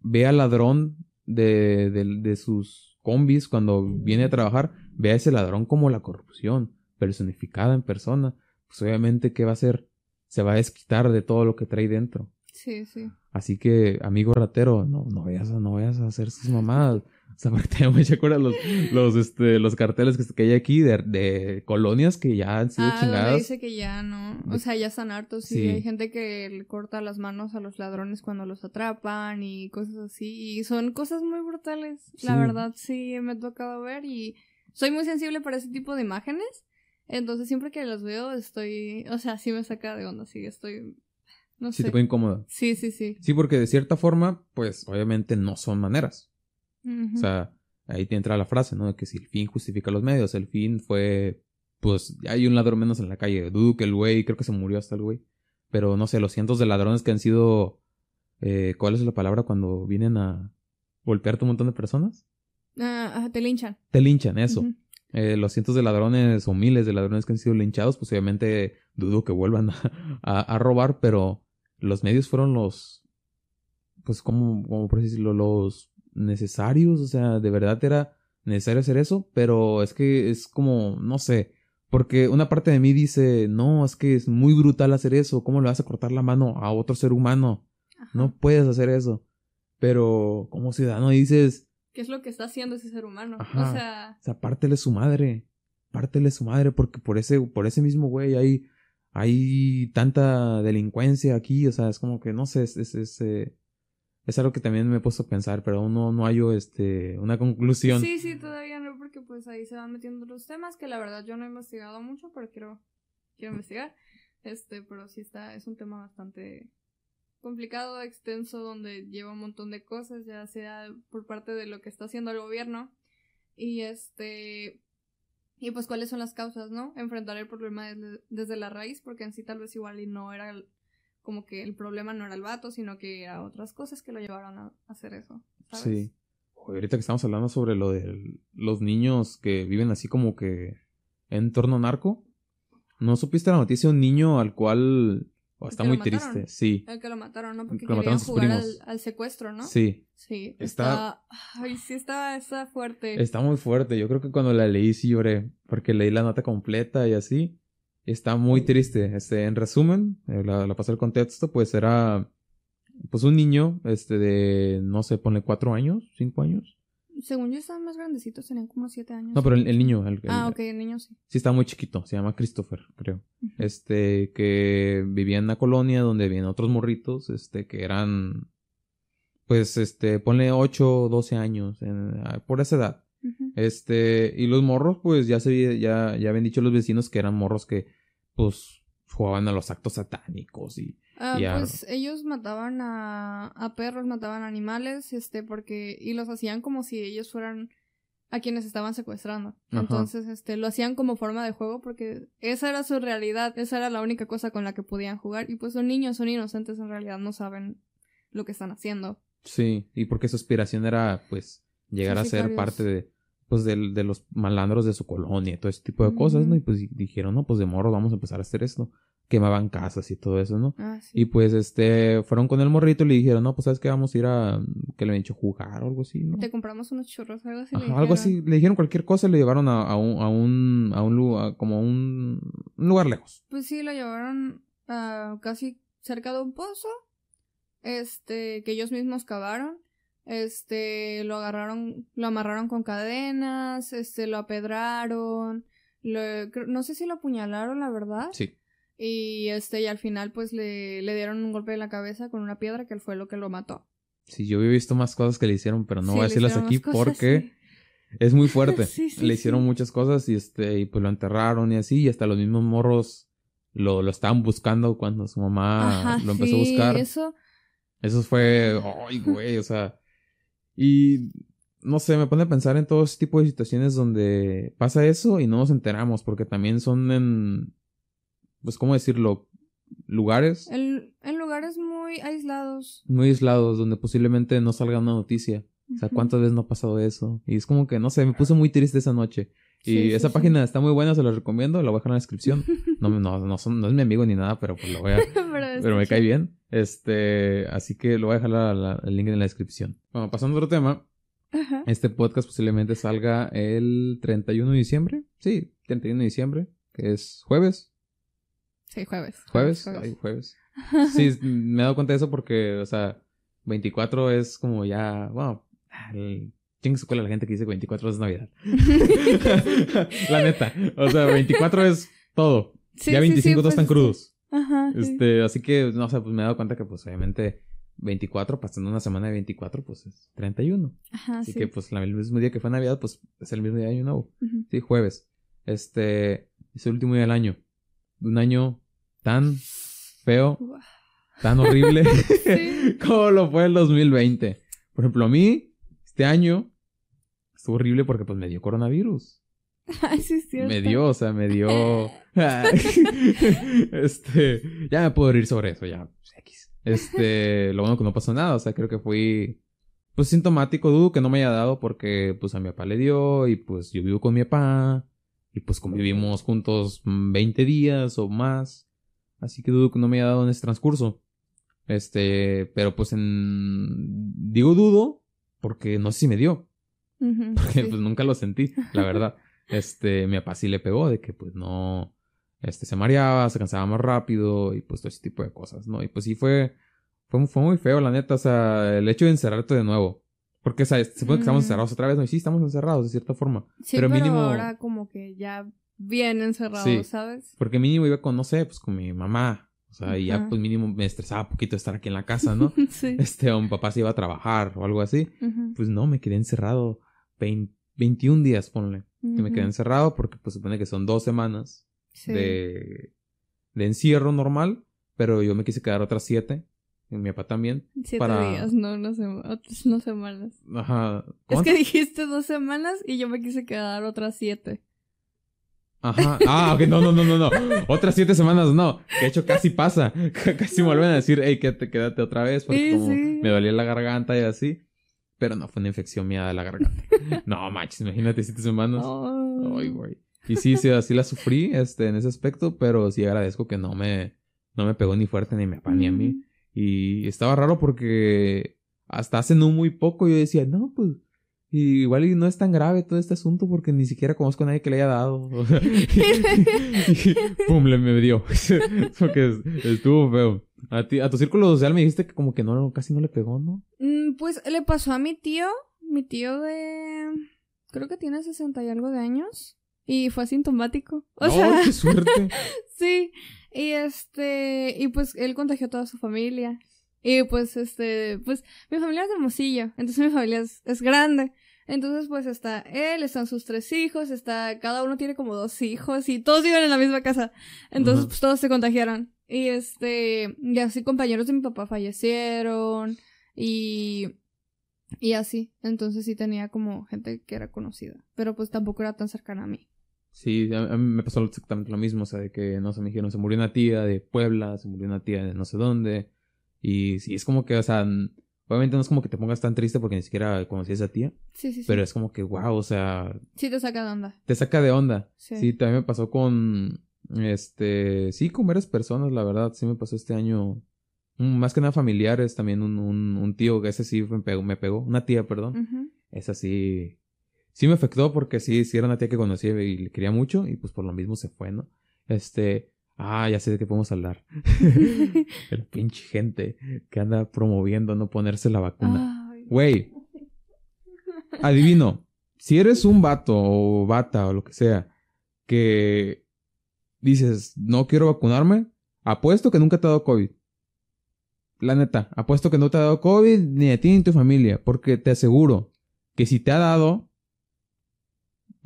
[0.00, 5.30] ve al ladrón de, de, de sus combis cuando viene a trabajar, ve a ese
[5.30, 8.34] ladrón como la corrupción, personificada en persona.
[8.66, 9.88] Pues obviamente, ¿qué va a hacer?
[10.28, 12.28] Se va a desquitar de todo lo que trae dentro.
[12.52, 13.10] Sí, sí.
[13.32, 17.02] Así que, amigo ratero, no, no vayas a, no vayas a hacer sus mamadas.
[17.36, 18.54] O sea, porque me acuerdas los,
[18.92, 22.86] los, este, los carteles que, que hay aquí de, de colonias que ya han sido
[22.86, 23.36] Ah, donde chingadas.
[23.36, 25.68] dice que ya no, o sea, ya están hartos y Sí.
[25.68, 29.96] hay gente que le corta las manos a los ladrones cuando los atrapan y cosas
[29.98, 34.36] así y son cosas muy brutales, la verdad sí me ha tocado ver y
[34.72, 36.64] soy muy sensible para ese tipo de imágenes,
[37.08, 40.96] entonces siempre que las veo estoy, o sea, sí me saca de onda, sí estoy,
[41.58, 41.84] no Sí sé.
[41.84, 42.44] te pone incómoda.
[42.48, 43.16] Sí, sí, sí.
[43.20, 46.30] Sí, porque de cierta forma, pues, obviamente no son maneras.
[47.14, 47.52] O sea,
[47.88, 48.86] ahí te entra la frase, ¿no?
[48.86, 51.42] De que si el fin justifica los medios, el fin fue,
[51.80, 53.50] pues, hay un ladrón menos en la calle.
[53.76, 55.20] Que el güey, creo que se murió hasta el güey.
[55.70, 57.80] Pero no sé, los cientos de ladrones que han sido,
[58.40, 60.52] eh, ¿cuál es la palabra cuando vienen a
[61.04, 62.24] golpearte un montón de personas?
[62.78, 63.76] Ah, te linchan.
[63.90, 64.64] Te linchan, eso.
[65.18, 68.74] Eh, los cientos de ladrones o miles de ladrones que han sido linchados, pues obviamente
[68.94, 69.74] dudo que vuelvan a,
[70.22, 71.42] a- a robar, pero
[71.78, 73.02] los medios fueron los,
[74.04, 78.12] pues, como, como por decirlo, los necesarios, o sea, de verdad era
[78.44, 81.52] necesario hacer eso, pero es que es como, no sé,
[81.90, 85.60] porque una parte de mí dice, no, es que es muy brutal hacer eso, ¿cómo
[85.60, 87.66] le vas a cortar la mano a otro ser humano?
[87.98, 88.10] Ajá.
[88.14, 89.24] No puedes hacer eso.
[89.78, 91.65] Pero como ciudadano dices,
[91.96, 93.38] ¿Qué es lo que está haciendo ese ser humano?
[93.40, 93.70] Ajá.
[93.70, 95.48] O sea, O sea, pártele su madre.
[95.92, 98.66] Pártele su madre porque por ese, por ese mismo güey hay,
[99.12, 101.66] hay tanta delincuencia aquí.
[101.66, 103.56] O sea, es como que no sé, es, es, es, eh,
[104.26, 107.18] es algo que también me he puesto a pensar, pero aún no, no hallo este,
[107.18, 108.02] una conclusión.
[108.02, 111.24] Sí, sí, todavía no, porque pues ahí se van metiendo los temas que la verdad
[111.24, 112.78] yo no he investigado mucho, pero quiero,
[113.38, 113.94] quiero investigar.
[114.42, 116.68] Este, pero sí está, es un tema bastante
[117.40, 121.88] complicado, extenso, donde lleva un montón de cosas, ya sea por parte de lo que
[121.88, 122.92] está haciendo el gobierno.
[123.56, 124.80] Y este,
[125.58, 126.92] y pues cuáles son las causas, ¿no?
[126.96, 127.86] Enfrentar el problema
[128.28, 130.54] desde, la raíz, porque en sí tal vez igual y no era
[131.22, 134.20] como que el problema no era el vato, sino que era otras cosas que lo
[134.20, 135.42] llevaron a hacer eso.
[135.72, 136.12] Sí.
[136.54, 140.76] Ahorita que estamos hablando sobre lo de los niños que viven así como que
[141.28, 142.24] en torno narco.
[142.98, 145.30] ¿No supiste la noticia de un niño al cual...
[145.58, 146.18] oh, está muy mataron.
[146.32, 146.84] triste, sí.
[146.88, 147.66] El que lo mataron, ¿no?
[147.66, 149.64] Porque Que lo querían jugar al, al secuestro, ¿no?
[149.66, 150.06] Sí.
[150.14, 150.56] Sí.
[150.58, 151.22] Está- Está...
[151.62, 153.20] Ay, sí, está, está fuerte.
[153.22, 153.98] Está muy fuerte.
[153.98, 155.50] Yo creo que cuando la leí sí lloré.
[155.66, 157.58] Porque leí la nota completa y así.
[158.04, 159.16] Está muy triste.
[159.16, 162.30] Este, en resumen, eh, la, la pasé el contexto, pues era
[163.10, 166.78] pues un niño, este, de, no sé, pone cuatro años, cinco años.
[167.22, 169.34] Según yo estaban más grandecitos, tenían como siete años.
[169.34, 171.16] No, pero el, el niño, el, Ah, el- ok, el niño sí.
[171.28, 173.22] sí está muy chiquito, se llama Christopher, creo.
[173.58, 178.50] Este, que vivía en una colonia donde vivían otros morritos, este, que eran,
[179.46, 183.02] pues, este, ponle ocho o doce años, en- ah, por esa edad.
[183.56, 187.34] Este, y los morros, pues ya se ya, ya habían dicho los vecinos que eran
[187.34, 187.86] morros que,
[188.34, 190.98] pues, jugaban a los actos satánicos y.
[191.18, 196.82] Ah, pues ellos mataban a, a perros, mataban animales, este, porque, y los hacían como
[196.82, 197.70] si ellos fueran
[198.30, 199.54] a quienes estaban secuestrando.
[199.80, 203.88] Entonces, este, lo hacían como forma de juego porque esa era su realidad, esa era
[203.88, 205.48] la única cosa con la que podían jugar.
[205.48, 207.80] Y pues son niños, son inocentes en realidad, no saben
[208.32, 209.22] lo que están haciendo.
[209.44, 213.10] Sí, y porque su aspiración era, pues, llegar a ser parte de,
[213.48, 216.56] pues, del- de los malandros de su colonia y todo ese tipo de cosas, ¿no?
[216.56, 218.90] Y pues di- dijeron, no, pues de morros vamos a empezar a hacer esto.
[219.28, 220.74] Quemaban casas y todo eso, ¿no?
[220.78, 221.10] Ah, sí.
[221.20, 223.88] Y pues, este, fueron con el morrito y le dijeron, no, pues, ¿sabes qué?
[223.88, 224.60] Vamos a ir a,
[224.96, 226.38] que le habían hecho jugar o algo así, ¿no?
[226.38, 227.74] Te compramos unos churros, algo así.
[227.76, 230.28] le Ajá, algo así, le dijeron cualquier cosa y le llevaron a, a un, a
[230.28, 232.40] un, a un lugar, como a un,
[232.76, 233.44] un lugar lejos.
[233.48, 236.88] Pues sí, lo llevaron a casi cerca de un pozo,
[237.82, 239.78] este, que ellos mismos cavaron.
[240.24, 245.64] Este, lo agarraron, lo amarraron con cadenas, este, lo apedraron,
[246.02, 248.28] lo- no sé si lo apuñalaron, la verdad.
[248.32, 248.54] Sí.
[248.98, 252.42] Y este, y al final pues le, le dieron un golpe en la cabeza con
[252.42, 253.86] una piedra que fue lo que lo mató.
[254.24, 256.56] Sí, yo había visto más cosas que le hicieron, pero no Sí, voy a decirlas
[256.56, 257.40] aquí cosas, porque
[258.10, 258.16] sí.
[258.18, 258.86] es muy fuerte.
[258.86, 262.26] Sí, le hicieron muchas cosas y este, y pues lo enterraron y así, y hasta
[262.26, 263.28] los mismos morros
[263.72, 266.96] lo, lo estaban buscando cuando su mamá Ajá, lo empezó a buscar.
[266.96, 267.34] Eso,
[268.00, 269.98] Eso fue, ay, güey, o sea,
[270.74, 271.28] y
[271.82, 275.38] no sé, me pone a pensar en todo ese tipo de situaciones donde pasa eso
[275.40, 277.74] y no nos enteramos, porque también son en,
[278.66, 279.48] pues, ¿cómo decirlo?
[280.08, 283.04] Lugares en, en lugares muy aislados.
[283.06, 285.64] muy aislados donde posiblemente no salga una noticia.
[285.94, 286.08] O sea.
[286.08, 287.40] ¿cuántas veces no ha pasado eso?
[287.46, 289.52] Y es como que, no sé, me puso muy triste esa noche.
[289.84, 290.34] Y Sí, esa sí.
[290.34, 292.64] página está muy buena, se la recomiendo, la voy a dejar en la descripción.
[293.00, 295.18] No, no, no, son- no es mi amigo ni nada, pero pues lo voy a,
[295.82, 296.56] pero me cae bien.
[296.70, 300.00] Este, así que lo voy a dejar la- la- el link en la descripción.
[300.12, 301.06] Bueno, pasando a otro tema,
[301.52, 301.84] Ajá.
[301.86, 305.24] este podcast posiblemente salga el 31 de diciembre.
[305.38, 307.92] Sí, 31 de diciembre, que es jueves.
[308.88, 309.36] Sí, jueves.
[309.50, 309.86] ¿Jueves?
[309.86, 310.56] Ay, jueves.
[311.14, 313.22] Sí, me he dado cuenta de eso porque, o sea,
[313.64, 315.66] 24 es como ya, bueno,
[316.14, 316.52] el...
[316.82, 318.48] chingue su cola la gente que dice que 24 es Navidad.
[320.30, 320.72] la neta.
[320.96, 322.74] O sea, 24 es todo.
[322.94, 324.36] Sí, ya sí, 25 sí, todos pues, están crudos.
[324.50, 324.92] Ajá.
[324.96, 327.62] Este, así que, no sé, pues me he dado cuenta que, pues, obviamente,
[327.98, 330.94] 24, pasando una semana de 24, pues es 31.
[331.12, 331.58] Ajá, Así sí.
[331.58, 334.04] que, pues, el mismo día que fue Navidad, pues es el mismo día de Año
[334.04, 334.32] Nuevo.
[334.70, 335.28] Sí, jueves.
[335.64, 337.56] Este, es el último día del año.
[338.20, 338.80] Un año
[339.22, 339.56] tan
[340.24, 340.58] feo,
[341.42, 342.04] tan horrible
[342.44, 342.96] Sí.
[343.06, 344.62] como lo fue el 2020.
[344.92, 345.74] Por ejemplo, a mí,
[346.04, 346.72] este año,
[347.54, 349.42] estuvo horrible porque pues me dio coronavirus.
[350.02, 350.68] Ay, sí, es cierto.
[350.68, 351.68] Me dio, o sea, me dio...
[353.92, 356.10] este, ya me puedo reír sobre eso, ya.
[356.84, 359.60] Este, lo bueno que no pasó nada, o sea, creo que fui...
[360.14, 363.48] Pues sintomático, dudo que no me haya dado porque pues a mi papá le dio
[363.48, 365.06] y pues yo vivo con mi papá
[365.56, 368.86] y pues convivimos juntos mm, 20 días o más.
[369.40, 371.22] Así que dudo que no me haya dado en ese transcurso.
[371.86, 374.32] Este, pero pues en...
[374.52, 375.22] Digo dudo
[375.62, 376.68] porque no sé si me dio.
[377.18, 377.86] Porque sí.
[377.88, 379.36] pues nunca lo sentí, la verdad.
[379.68, 382.14] Este, mi papá sí le pegó de que pues no...
[382.62, 386.02] Este, se mareaba, se cansaba más rápido y pues todo ese tipo de cosas, ¿no?
[386.02, 386.76] Y pues sí fue...
[387.28, 390.22] Fue, fue muy feo, la neta, o sea, el hecho de encerrarte de nuevo.
[390.66, 391.64] Porque, o sea, se supone que estamos Mm.
[391.66, 392.24] encerrados otra vez, ¿no?
[392.24, 393.64] Y sí, estamos encerrados de cierta forma.
[393.84, 395.64] Sí, pero pero, mínimo- ahora como que ya
[395.96, 397.04] bien encerrado, Sí.
[397.04, 397.54] ¿sabes?
[397.56, 399.70] Porque mínimo iba con, no sé, pues con mi mamá.
[399.90, 400.48] O sea, y ya Ajá.
[400.48, 402.72] pues mínimo me estresaba poquito estar aquí en la casa, ¿no?
[402.90, 403.14] sí.
[403.20, 405.28] este, o mi papá se iba a trabajar o algo así.
[405.76, 406.98] Pues no, me quedé encerrado
[407.38, 409.04] 20 21 días, ponle.
[409.22, 412.32] Que me quedé encerrado porque pues supone que son dos semanas sí.
[412.32, 413.12] de,
[413.74, 414.84] de encierro normal,
[415.16, 416.66] pero yo me quise quedar otras siete.
[417.10, 417.84] Y mi papá también.
[418.04, 420.52] Siete para- días, no, no, no semanas.
[420.74, 421.24] Ajá.
[421.48, 424.82] Es que dijiste dos semanas y yo me quise quedar otras siete.
[426.02, 426.38] Ajá.
[426.46, 427.50] Ah, ok, no, no, no, no, no.
[427.88, 429.00] Otras siete semanas no.
[429.20, 430.12] De hecho, casi pasa.
[430.58, 432.64] casi me vuelven a decir, hey, quédate, quédate otra vez.
[432.64, 433.40] Porque Sí, como sí.
[433.42, 434.82] me dolía la garganta y así.
[435.38, 437.02] Pero no, fue una infección mía de la garganta.
[437.46, 439.02] no, manches, imagínate siete semanas.
[439.04, 439.78] Oh.
[439.78, 440.18] Ay, güey.
[440.48, 443.94] Y sí, sí, así la sufrí, este, en ese aspecto, pero sí agradezco que no
[443.94, 444.34] me,
[444.74, 446.40] no me pegó ni fuerte ni mi papá ni a mí.
[446.78, 448.76] Y estaba raro porque
[449.08, 451.16] hasta hace no muy poco yo decía, no, pues,
[451.70, 454.66] Y igual y no es tan grave todo este asunto porque ni siquiera conozco a
[454.66, 455.48] nadie que le haya dado.
[457.08, 457.34] y
[457.66, 458.44] pum, le me dio.
[459.18, 460.66] porque estuvo feo.
[460.90, 463.28] A, ti, a tu círculo social me dijiste que como que no, casi no le
[463.28, 463.82] pegó, ¿no?
[463.98, 465.68] Mm, pues le pasó a mi tío,
[466.02, 467.30] mi tío de...
[467.90, 469.78] Creo que tiene 60 y algo de años.
[470.04, 471.24] Y fue asintomático.
[471.36, 472.48] O sea, qué suerte.
[472.98, 473.32] sí.
[473.76, 476.78] Y este, y pues él contagió a toda su familia.
[477.22, 481.52] Y pues este, pues mi familia es de Hermosillo, entonces mi familia es, es, grande.
[481.86, 486.28] Entonces pues está él, están sus tres hijos, está, cada uno tiene como dos hijos
[486.30, 487.52] y todos viven en la misma casa.
[487.90, 489.34] Entonces pues todos se contagiaron.
[489.46, 493.18] Y este, y así compañeros de mi papá fallecieron
[493.54, 494.38] y,
[495.20, 495.74] y así.
[495.82, 499.66] Entonces sí tenía como gente que era conocida, pero pues tampoco era tan cercana a
[499.66, 499.86] mí.
[500.36, 503.08] Sí, a, mí me pasó exactamente lo mismo, o sea, de que, no se me
[503.08, 506.28] dijeron, se murió una tía de Puebla, se murió una tía de no sé dónde,
[506.82, 508.02] y sí, es como que, o sea,
[508.68, 511.08] obviamente no es como que te pongas tan triste porque ni siquiera conocí a esa
[511.08, 511.84] tía, Sí, sí, sí.
[511.86, 514.38] pero es como que, wow, o sea, Sí te saca de onda.
[514.44, 515.30] te saca de onda.
[515.38, 515.56] Sí.
[515.56, 517.00] Sí, también me pasó con,
[517.34, 520.82] este, sí, con varias personas, la verdad, sí me pasó este año,
[521.38, 524.62] mm, más que nada familiares, también un, un, un tío, que ese sí me pegó,
[524.62, 526.10] me pegó, una tía, perdón, Ujú.
[526.30, 527.16] esa sí,
[527.76, 530.66] sí me afectó porque sí, sí era una tía que conocía y le quería mucho
[530.66, 531.86] y pues por lo mismo se fue, ¿no?
[532.26, 534.46] Este, ah, ya sé de qué podemos hablar.
[535.70, 536.78] El pinche gente
[537.10, 539.52] que anda promoviendo no ponerse la vacuna.
[539.66, 540.10] Güey,
[541.60, 545.14] adivino, si eres un vato o bata o lo que sea
[545.66, 546.46] que
[547.20, 548.86] dices, no quiero vacunarme,
[549.22, 550.48] apuesto que nunca te ha dado COVID.
[551.80, 554.32] La neta, apuesto que no te ha dado COVID ni a ti ni a tu
[554.32, 555.92] familia, porque te aseguro
[556.34, 557.25] que si te ha dado,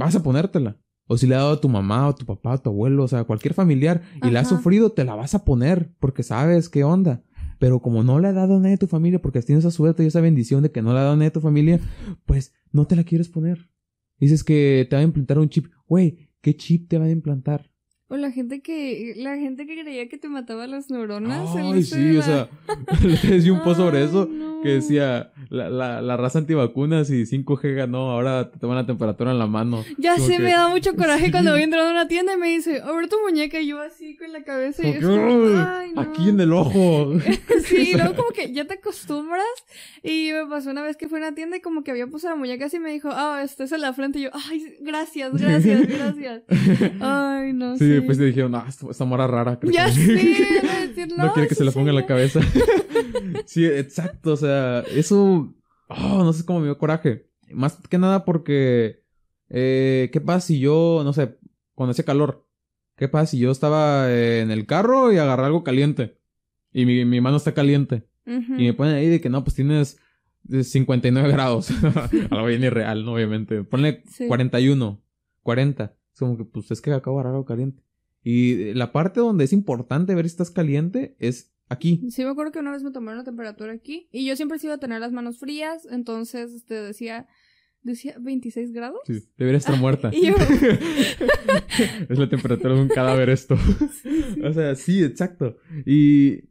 [0.04, 0.76] vas a ponértela.
[1.06, 3.08] O si le ha dado a tu mamá o tu papá o tu abuelo, o
[3.08, 4.56] sea, cualquier familiar, y la has Ajá.
[4.56, 7.24] sufrido, te la vas a poner, porque sabes qué onda.
[7.58, 10.02] Pero como no le ha dado a nadie de tu familia, porque tienes esa suerte
[10.02, 11.80] y esa bendición de que no le ha dado a nadie de tu familia,
[12.26, 13.70] pues no te la quieres poner.
[14.18, 15.66] Dices que te van a implantar un chip.
[15.86, 17.69] Güey, ¿qué chip te van a implantar?
[18.12, 21.48] O la gente que, la gente que creía que te mataba las neuronas.
[21.56, 22.48] Ay, sí, o sea,
[23.28, 24.60] le di un post sobre eso no.
[24.62, 29.30] que decía la, la, la raza antivacunas y 5G ganó, ahora te toman la temperatura
[29.30, 29.84] en la mano.
[29.96, 31.30] Ya Como sé, que- me da mucho coraje Sí.
[31.30, 33.80] cuando voy entrando a una tienda y me dice, a ver tu muñeca, y yo
[33.80, 36.00] así con la cabeza y es como, "Ay, no.
[36.00, 37.12] Aquí en el ojo.
[37.64, 39.44] Sí, y luego como que ya te acostumbras.
[40.02, 42.28] Y me pasó una vez que fue a una tienda y como que había puesto
[42.28, 44.18] la muñeca así y me dijo, ah, esto es en la frente.
[44.18, 46.42] Y yo, ay, gracias, gracias, gracias.
[47.00, 47.99] Ay, no Sí, sé.
[48.00, 49.58] Después te dijeron, ah, esta, mora rara.
[49.58, 50.02] creo Ya que- sé,
[50.88, 52.40] decir, no, quiere que se la ponga en la cabeza.
[53.46, 55.54] sí, exacto, o sea, eso,
[55.88, 57.28] oh, no sé cómo me dio coraje.
[57.52, 59.02] Más que nada porque,
[59.48, 61.38] eh, ¿qué pasa si yo, no sé,
[61.74, 62.46] cuando hacía calor?
[62.96, 66.18] ¿Qué pasa si yo estaba eh, en el carro y agarré algo caliente?
[66.72, 68.04] Y mi, mi mano está caliente.
[68.26, 69.98] Y me ponen ahí de que no, pues tienes
[70.52, 71.70] eh, 59 grados.
[72.30, 73.14] Algo bien irreal, ¿no?
[73.14, 73.64] Obviamente.
[73.64, 74.28] Ponle Sí.
[74.28, 75.02] 41,
[75.42, 75.96] 40.
[76.12, 77.82] Es como que, pues es que acabo de agarrar algo caliente.
[78.22, 82.06] Y eh, la parte donde es importante ver si estás caliente es aquí.
[82.10, 84.60] Sí, me acuerdo que una vez me tomaron la temperatura aquí y yo siempre he
[84.60, 87.26] sido a tener las manos frías, entonces este decía
[87.82, 89.00] decía 26 grados.
[89.06, 90.10] Sí, debería estar muerta.
[90.10, 90.34] Yo-
[92.08, 93.56] es la temperatura de un cadáver esto.
[94.44, 95.56] o sea, sí, exacto.
[95.86, 96.44] Y,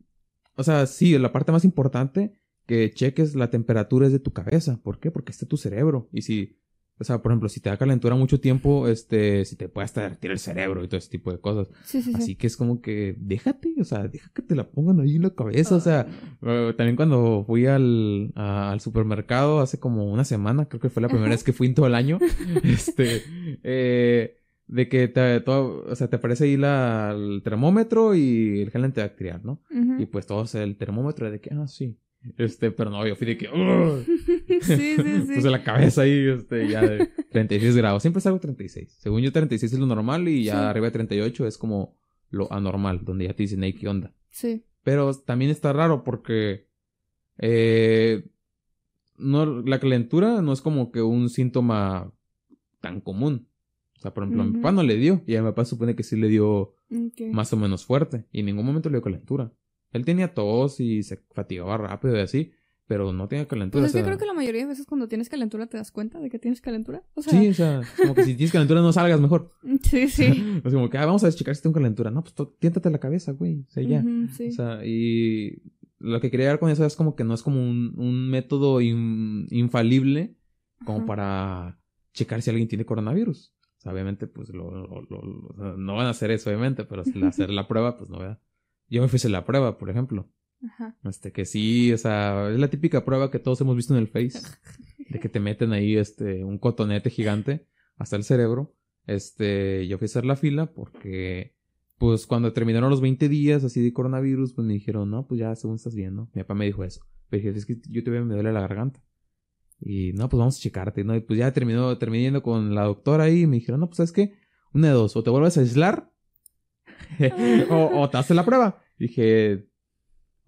[0.56, 2.34] o sea, sí, la parte más importante
[2.66, 4.82] que cheques la temperatura es de tu cabeza.
[4.82, 5.12] ¿Por qué?
[5.12, 6.10] Porque está tu cerebro.
[6.14, 6.59] Y si,
[7.00, 10.02] o sea, por ejemplo, si te da calentura mucho tiempo, este, si te puede hasta
[10.02, 11.70] derretir el cerebro y todo ese tipo de cosas.
[11.86, 12.18] Sí, sí, sí.
[12.18, 15.24] Así que es como que déjate, o sea, deja que te la pongan ahí en
[15.24, 15.76] la cabeza.
[15.76, 16.08] O sea,
[16.42, 21.02] eh, también cuando fui al, a- al supermercado hace como una semana, creo que fue
[21.02, 22.20] la primera vez que fui en todo el año,
[22.64, 23.24] este,
[23.64, 24.36] eh,
[24.68, 28.84] de que te, todo, o sea, te aparece ahí la, el termómetro y el gel
[28.84, 29.62] antibacterial, ¿no?
[29.72, 30.02] Ujú.
[30.02, 31.98] Y pues todos el termómetro de que, ah, sí.
[32.38, 34.04] Este, pero no, yo fui de que, "Ugh".
[34.62, 35.34] sí, sí, sí.
[35.36, 38.02] Puse la cabeza ahí, este, ya de 36 grados.
[38.02, 38.98] Siempre salgo 36.
[39.00, 40.58] Según yo, 36 es lo normal y ya Sí.
[40.60, 41.96] arriba de 38 es como
[42.30, 44.14] lo anormal, donde ya te dicen, hey, ¿qué onda?
[44.30, 44.64] Sí.
[44.84, 46.68] Pero también está raro porque
[47.38, 48.26] eh,
[49.18, 52.12] no, la calentura no es como que un síntoma
[52.82, 53.48] tan común.
[53.98, 55.96] O sea, por ejemplo, a mi papá no le dio y a mi papá supone
[55.96, 56.74] que sí le dio
[57.32, 59.52] más o menos fuerte y en ningún momento le dio calentura.
[59.92, 62.52] Él tenía tos y se fatigaba rápido y así,
[62.88, 63.82] pero no tenía calentura.
[63.84, 65.78] Pues es o que sea, creo que la mayoría de veces cuando tienes calentura te
[65.78, 67.04] das cuenta de que tienes calentura.
[67.16, 69.52] O sea, Sí, o sea, como que si tienes calentura no salgas mejor.
[69.84, 70.26] sí, sí.
[70.66, 72.10] Es como que, ah, vamos a checar si tengo calentura.
[72.12, 73.62] No, pues tiéntate la cabeza, güey.
[73.68, 74.04] O sea, ya.
[74.34, 74.48] Sí.
[74.50, 75.62] O sea, y
[76.00, 78.80] lo que quería dar con eso es como que no es como un, un método
[78.82, 80.36] in- infalible
[80.86, 81.06] como Ajá.
[81.08, 81.80] para
[82.14, 83.54] checar si alguien tiene coronavirus.
[83.78, 87.50] O sea, obviamente, pues lo, lo- lo- no van a hacer eso, obviamente, pero hacer
[87.50, 88.40] la prueba, pues no, ¿verdad?
[88.90, 90.30] Yo me fui a hacer la prueba, por ejemplo.
[90.64, 90.98] Ajá.
[91.04, 94.08] Este, que sí, o sea, es la típica prueba que todos hemos visto en el
[94.08, 94.40] Face.
[95.10, 97.68] de que te meten ahí este un cotonete gigante
[97.98, 98.76] hasta el cerebro.
[99.08, 101.56] Este, yo fui a hacer la fila porque
[101.98, 105.56] pues cuando terminaron los 20 días así de coronavirus, pues me dijeron, "No, pues ya
[105.56, 107.02] según estás bien, ¿no?" Mi papá me dijo eso.
[107.30, 109.02] Pero dije, "Es que yo todavía me duele la garganta."
[109.82, 111.16] Y no, pues vamos a checarte, ¿no?
[111.16, 113.98] Y pues ya terminó, terminé yendo con la doctora ahí y me dijeron, no, pues
[113.98, 114.34] sabes qué,
[114.74, 116.12] una de dos, o te vuelves a aislar
[117.70, 118.82] o, o te haces la prueba.
[118.98, 119.66] Dije,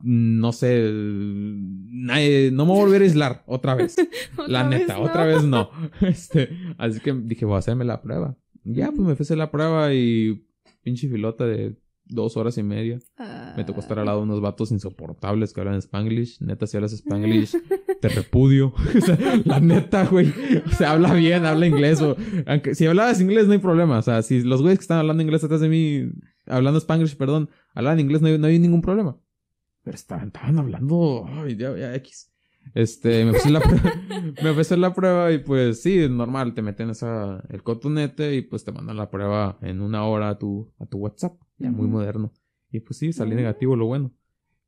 [0.03, 3.95] no sé, nadie- no me voy a volver a aislar otra vez.
[4.47, 5.03] La vez neta, no.
[5.03, 5.69] otra vez no.
[6.01, 8.35] Este, así que dije, voy a hacerme la prueba.
[8.63, 10.45] Ya, pues me fui a hacer la prueba y
[10.83, 11.75] pinche filota de
[12.05, 12.99] dos horas y media.
[13.55, 16.41] Me tocó estar al lado de unos vatos insoportables que hablan Spanglish.
[16.41, 17.55] Neta, si hablas Spanglish,
[18.01, 18.73] te repudio.
[18.97, 20.33] O sea, la neta, güey.
[20.65, 22.01] O sea, habla bien, habla inglés.
[22.01, 22.15] O,
[22.47, 23.97] aunque si hablabas inglés, no hay problema.
[23.99, 26.11] O sea, si los güeyes que están hablando inglés atrás de mí,
[26.45, 29.17] hablando Spanglish, perdón, hablan inglés, no hay, no hay ningún problema.
[29.83, 31.25] Pero estaban, estaban hablando.
[31.27, 32.31] Ay, ya, ya, X.
[32.75, 33.91] Este, me puse la prueba,
[34.43, 38.63] me puse la prueba y pues sí, normal, te meten esa, el cotonete y pues
[38.63, 42.31] te mandan la prueba en una hora a tu, a tu WhatsApp, ya muy moderno.
[42.71, 43.35] Y pues sí, salí Ah.
[43.35, 44.13] negativo, lo bueno.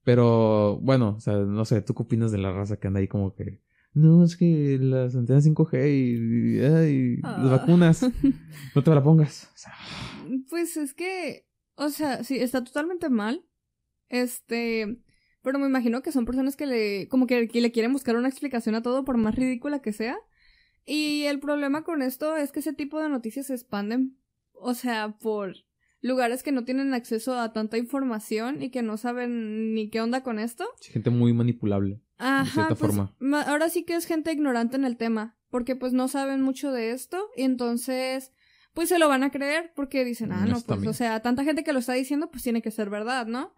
[0.04, 3.08] Pero bueno, o sea, no sé, ¿tú qué opinas de la raza que anda ahí
[3.08, 3.62] como que...
[3.94, 7.38] No, es que las antenas 5G y, Ah.
[7.44, 8.02] las vacunas,
[8.76, 9.52] no te la pongas.
[9.54, 9.72] O sea,
[10.50, 11.46] Pues es que,
[11.76, 13.46] o sea, sí, está totalmente mal.
[14.10, 15.02] Este,
[15.42, 18.30] pero me imagino que son personas que le, como que, que le quieren buscar una
[18.30, 20.18] explicación a todo, por más ridícula que sea.
[20.86, 24.18] Y el problema con esto es que ese tipo de noticias se expanden,
[24.52, 25.56] o sea, por
[26.02, 30.22] lugares que no tienen acceso a tanta información y que no saben ni qué onda
[30.22, 30.66] con esto.
[30.82, 32.02] sí, gente muy manipulable.
[32.18, 33.16] Ajá, cierta pues, forma.
[33.20, 36.72] ma- ahora sí que es gente ignorante en el tema, porque pues no saben mucho
[36.72, 38.32] de esto y entonces
[38.74, 41.44] pues se lo van a creer porque dicen, ah, Mm, no, pues o sea, tanta
[41.44, 43.54] gente que lo está diciendo pues tiene que ser verdad, ¿no?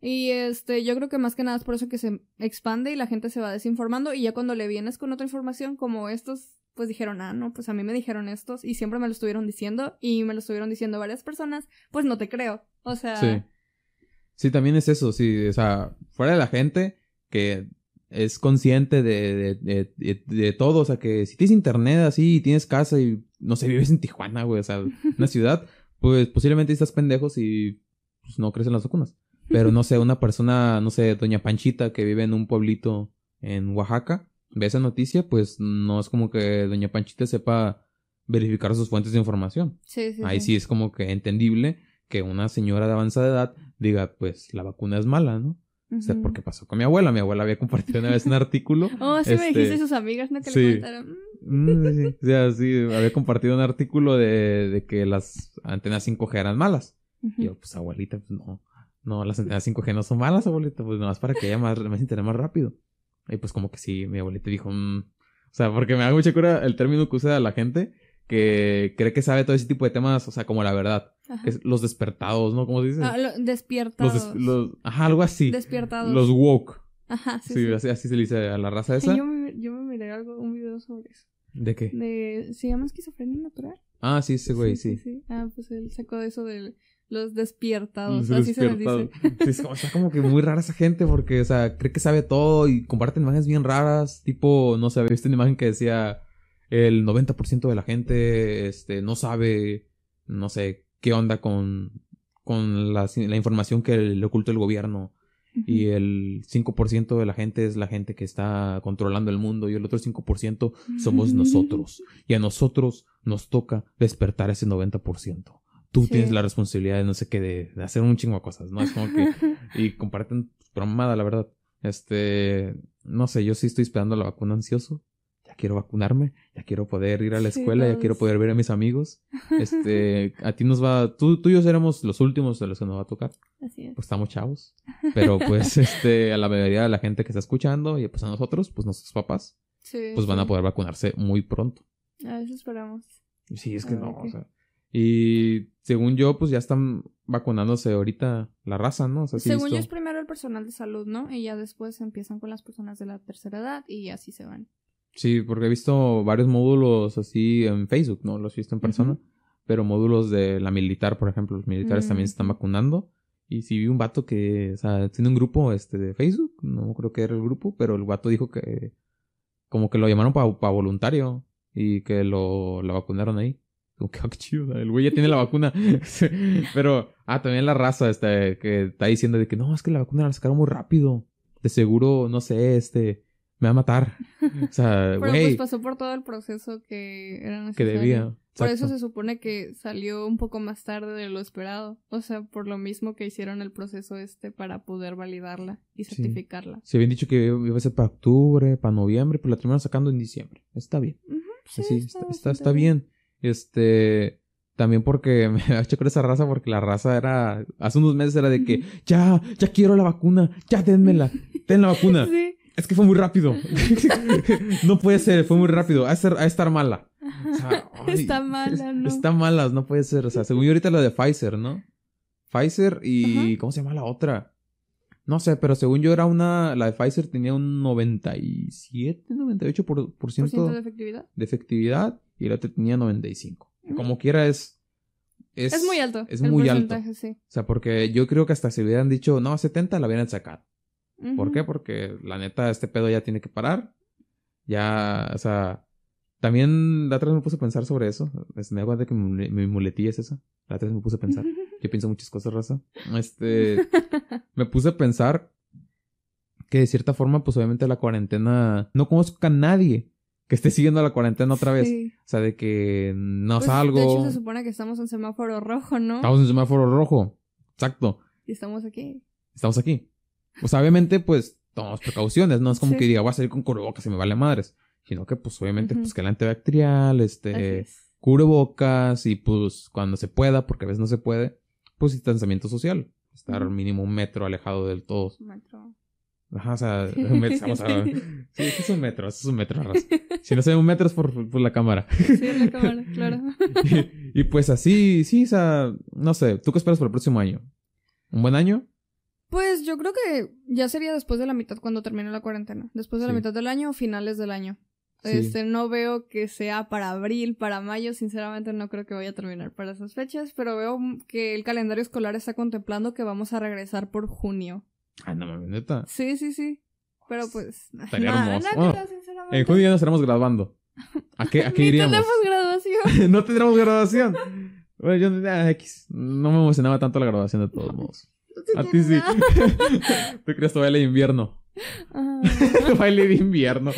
[0.00, 2.96] Y este, yo creo que más que nada es por eso que se expande y
[2.96, 6.58] la gente se va desinformando y ya cuando le vienes con otra información como estos,
[6.74, 9.46] pues dijeron, ah, no, pues a mí me dijeron estos y siempre me lo estuvieron
[9.46, 12.62] diciendo y me lo estuvieron diciendo varias personas, pues no te creo.
[12.82, 13.42] O sea, Sí.
[14.36, 15.46] Sí, también es eso, sí.
[15.46, 16.98] O sea, fuera de la gente
[17.30, 17.68] que
[18.14, 20.80] es consciente de, de, de, de- de todo.
[20.80, 23.98] O sea, que si tienes internet así y tienes casa y, no sé, vives en
[24.00, 24.82] Tijuana, güey, o sea,
[25.18, 25.66] una ciudad,
[26.00, 27.82] pues posiblemente estás pendejos y
[28.22, 29.16] pues, no crecen las vacunas.
[29.48, 33.12] Pero no sé, una persona, no sé, doña Panchita que vive en un pueblito
[33.42, 37.84] en Oaxaca, ve esa noticia, pues no es como que doña Panchita sepa
[38.26, 39.78] verificar sus fuentes de información.
[39.84, 40.22] sí, sí.
[40.24, 44.62] Ahí sí es como que entendible que una señora de avanzada edad diga, pues la
[44.62, 45.58] vacuna es mala, ¿no?
[45.98, 47.12] O sea, porque pasó con mi abuela.
[47.12, 48.90] Mi abuela había compartido una vez un artículo.
[49.00, 50.40] Oh, sí me Este, dijiste sus amigas, ¿no?
[50.40, 50.60] Que sí.
[50.60, 51.06] le comentaron.
[51.42, 56.06] "Mm, Mm, sí, o sea, sí, había compartido un artículo de, de que las antenas
[56.06, 56.96] 5G eran malas.
[57.22, 57.42] ujú".
[57.42, 58.62] Y yo, pues abuelita, pues no.
[59.02, 60.82] No, las antenas 5G no son malas, abuelita.
[60.84, 62.72] Pues nomás para que haya más, más internet más rápido.
[63.28, 64.98] Y pues como que sí, mi abuelita dijo, "Mm".
[65.00, 65.04] o
[65.50, 67.92] sea, porque me da mucha cura el término que usa la gente
[68.26, 71.10] que cree que sabe todo ese tipo de temas, o sea, como la verdad.
[71.46, 72.66] Es los despertados, ¿no?
[72.66, 73.00] ¿Cómo se dice?
[73.02, 74.12] Ah, lo- los, despiertados.
[74.34, 75.50] des- los- ajá, algo así.
[75.50, 76.12] Despiertados.
[76.12, 76.80] Los woke.
[77.08, 77.54] Ajá, sí.
[77.54, 77.72] Sí, sí.
[77.72, 79.16] Así, así se le dice a la raza esa.
[79.16, 81.26] yo, me, yo me miré algo, un video sobre eso.
[81.54, 81.90] ¿De qué?
[81.94, 83.80] De, ¿Se llama esquizofrenia natural?
[84.00, 85.00] Ah, sí, ese güey, sí.
[85.28, 86.74] Ah, pues él sacó eso de
[87.08, 88.28] los despiertados.
[88.28, 89.08] Los así se les dice.
[89.46, 92.22] Es como, está como que muy rara esa gente porque, o sea, cree que sabe
[92.22, 94.22] todo y comparten imágenes bien raras.
[94.24, 96.18] Tipo, no sé, había visto una imagen que decía
[96.74, 99.86] el 90% de la gente este, no sabe,
[100.26, 102.02] no sé, qué onda con,
[102.42, 105.12] con la, la información que le oculta el gobierno.
[105.66, 109.74] Y el 5% de la gente es la gente que está controlando el mundo y
[109.74, 112.02] el otro 5% somos nosotros.
[112.26, 115.60] Y a nosotros nos toca despertar ese 90%.
[115.92, 116.10] Tú Sí.
[116.10, 118.82] tienes la responsabilidad de no sé qué, de, de hacer un chingo de cosas, ¿no?
[118.82, 119.28] Es como que...
[119.76, 121.46] y comparten bromada, la verdad.
[121.82, 122.74] Este...
[123.04, 125.04] No sé, yo sí estoy esperando la vacuna ansioso.
[125.54, 128.50] Ya quiero vacunarme, ya quiero poder ir a la Sí, escuela, ya quiero poder ver
[128.50, 129.22] a mis amigos.
[129.60, 132.84] Este, a ti nos va, tú, tú y yo seremos los últimos de los que
[132.86, 133.30] nos va a tocar
[133.60, 133.94] Así es.
[133.94, 134.74] pues estamos chavos.
[135.14, 138.28] Pero pues, este, a la mayoría de la gente que está escuchando y pues a
[138.28, 141.84] nosotros, pues nuestros papás, Sí, pues van a poder vacunarse muy pronto.
[142.26, 143.04] A eso esperamos.
[143.54, 144.48] Sí, es que no, o sea.
[144.96, 149.24] Y según yo, pues ya están vacunándose ahorita la raza, ¿no?
[149.24, 151.30] O sea, sí he Según yo es primero el personal de salud, ¿no?
[151.30, 154.68] Y ya después empiezan con las personas de la tercera edad y así se van.
[155.14, 158.38] Sí, porque he visto varios módulos así en Facebook, ¿no?
[158.38, 159.18] Los he visto en persona.
[159.66, 163.10] Pero módulos de la militar, por ejemplo, los militares también se están vacunando.
[163.48, 166.92] Y sí vi un vato que, o sea, tiene un grupo este de Facebook, no
[166.94, 168.94] creo que era el grupo, pero el vato dijo que
[169.68, 171.44] como que lo llamaron para voluntario
[171.74, 173.60] y que lo, lo vacunaron ahí.
[173.96, 175.72] Como que, ah, qué chido, el güey ya tiene la vacuna.
[176.74, 180.00] Pero, ah, también la raza este, que está diciendo de que no, es que la
[180.00, 181.26] vacuna la sacaron muy rápido.
[181.62, 183.23] De seguro, no sé, este,
[183.64, 184.16] me va a matar.
[184.70, 187.92] O sea, Pero pues pasó por todo el proceso que era que necesario.
[188.00, 188.36] debía.
[188.56, 191.98] Por eso se supone que salió un poco más tarde de lo esperado.
[192.08, 196.16] O sea, por lo mismo que hicieron el proceso este para poder validarla y Sí.
[196.16, 196.80] certificarla.
[196.84, 200.10] Se habían dicho que iba a ser para octubre, para noviembre, pero la terminaron sacando
[200.10, 200.62] en diciembre.
[200.74, 201.18] Está bien.
[201.64, 203.08] Sí, sí, está, está, bastante está bien.
[203.40, 204.40] Este.
[204.76, 207.64] También porque me ha hecho con esa raza, porque la raza era.
[207.78, 211.30] Hace unos meses era de que, ya, ya quiero la vacuna, ya denmela,
[211.66, 212.26] ten la vacuna.
[212.26, 212.56] Sí.
[212.76, 213.54] Es que fue muy rápido.
[214.84, 216.06] no puede ser, fue muy rápido.
[216.06, 217.08] A estar, a estar mala.
[217.22, 219.08] O sea, ay, Está mala, ¿no?
[219.08, 220.26] Está malas, no puede ser.
[220.26, 221.82] O sea, según yo ahorita la de Pfizer, ¿no?
[222.50, 223.56] Pfizer y.
[223.58, 224.52] ¿Cómo se llama la otra?
[225.26, 226.74] No sé, pero según yo era una.
[226.74, 231.26] La de Pfizer tenía un 97, 98% por, por ¿Por ciento de efectividad?
[231.34, 233.72] de efectividad y la otra tenía 95.
[233.86, 234.80] Que Como quiera es.
[235.54, 236.26] Es, Es, muy alto.
[236.28, 236.96] Es el muy alto.
[237.14, 237.36] sí.
[237.38, 240.64] O sea, porque yo creo que hasta si hubieran dicho, no, 70 la hubieran sacado.
[241.36, 241.64] ¿Por qué?
[241.64, 243.94] Porque la neta, este pedo ya tiene que parar.
[244.66, 245.86] Ya, o sea,
[246.40, 248.30] también la otra vez me puse a pensar sobre eso.
[248.56, 250.40] Es, me cuenta que mi, mi muletilla es esa.
[250.68, 251.44] La otra vez me puse a pensar.
[251.82, 252.80] Yo pienso muchas cosas, raza.
[253.16, 253.88] Este,
[254.54, 255.52] me puse a pensar
[256.70, 260.10] que de cierta forma, pues obviamente la cuarentena, no conozco a nadie
[260.48, 261.88] que esté siguiendo la cuarentena otra vez.
[261.88, 262.12] Sí.
[262.18, 263.98] O sea, de que no Pues, salgo.
[263.98, 266.16] De hecho, se supone que estamos en semáforo rojo, ¿no?
[266.16, 267.38] Estamos en semáforo rojo.
[267.74, 268.18] Exacto.
[268.46, 269.22] Y estamos aquí.
[269.54, 270.10] Estamos aquí.
[270.62, 272.60] O sea, obviamente, pues, tomamos precauciones.
[272.60, 272.98] No es como Sí.
[272.98, 274.76] que diga, voy a salir con cubrebocas y me vale madres.
[275.04, 278.12] Sino que, pues, obviamente, pues, que el antibacterial, este, es.
[278.20, 281.58] cubrebocas y, pues, cuando se pueda, porque a veces no se puede,
[281.98, 283.08] pues, distanciamiento social.
[283.34, 285.32] Estar mínimo un metro alejado del todo.
[285.40, 285.94] Metro.
[286.54, 288.04] Ajá, o sea, un metro, vamos a...
[288.04, 288.12] Sí,
[288.62, 290.06] este es un metro, este es un metro, raza.
[290.40, 292.06] Si no se ve un metro es por, por la cámara.
[292.16, 293.40] Sí, la cámara, claro.
[293.82, 296.58] y, y, pues así, sí, o sea, no sé.
[296.58, 297.60] ¿Tú qué esperas para el próximo año?
[298.30, 298.86] ¿Un buen año?
[299.54, 302.88] Pues yo creo que ya sería después de la mitad cuando termine la cuarentena.
[302.92, 303.36] Después de la Sí.
[303.36, 304.76] mitad del año o finales del año.
[305.22, 305.30] Sí.
[305.30, 309.32] Este, no veo que sea para abril, para mayo, sinceramente no creo que vaya a
[309.32, 310.98] terminar para esas fechas, pero veo
[311.28, 314.84] que el calendario escolar está contemplando que vamos a regresar por junio.
[315.24, 316.04] Ay, no mames, neta.
[316.08, 316.82] Sí, sí, sí.
[317.28, 317.88] Pero pues.
[318.04, 318.76] Estaría nada, hermoso.
[318.76, 319.58] nada, Bueno, sinceramente.
[319.60, 320.76] En junio ya nos estaremos graduando.
[321.38, 322.10] ¿A qué, a qué iríamos?
[322.12, 323.30] tenemos graduación.
[323.32, 324.36] no tendremos graduación.
[324.98, 326.06] Bueno, yo ah, X.
[326.10, 328.28] No me emocionaba tanto la graduación de todos modos.
[328.76, 329.18] A ti sí.
[330.44, 331.60] Tú crees tu baile de invierno.
[332.12, 332.40] Ah.
[332.98, 333.92] baile de invierno.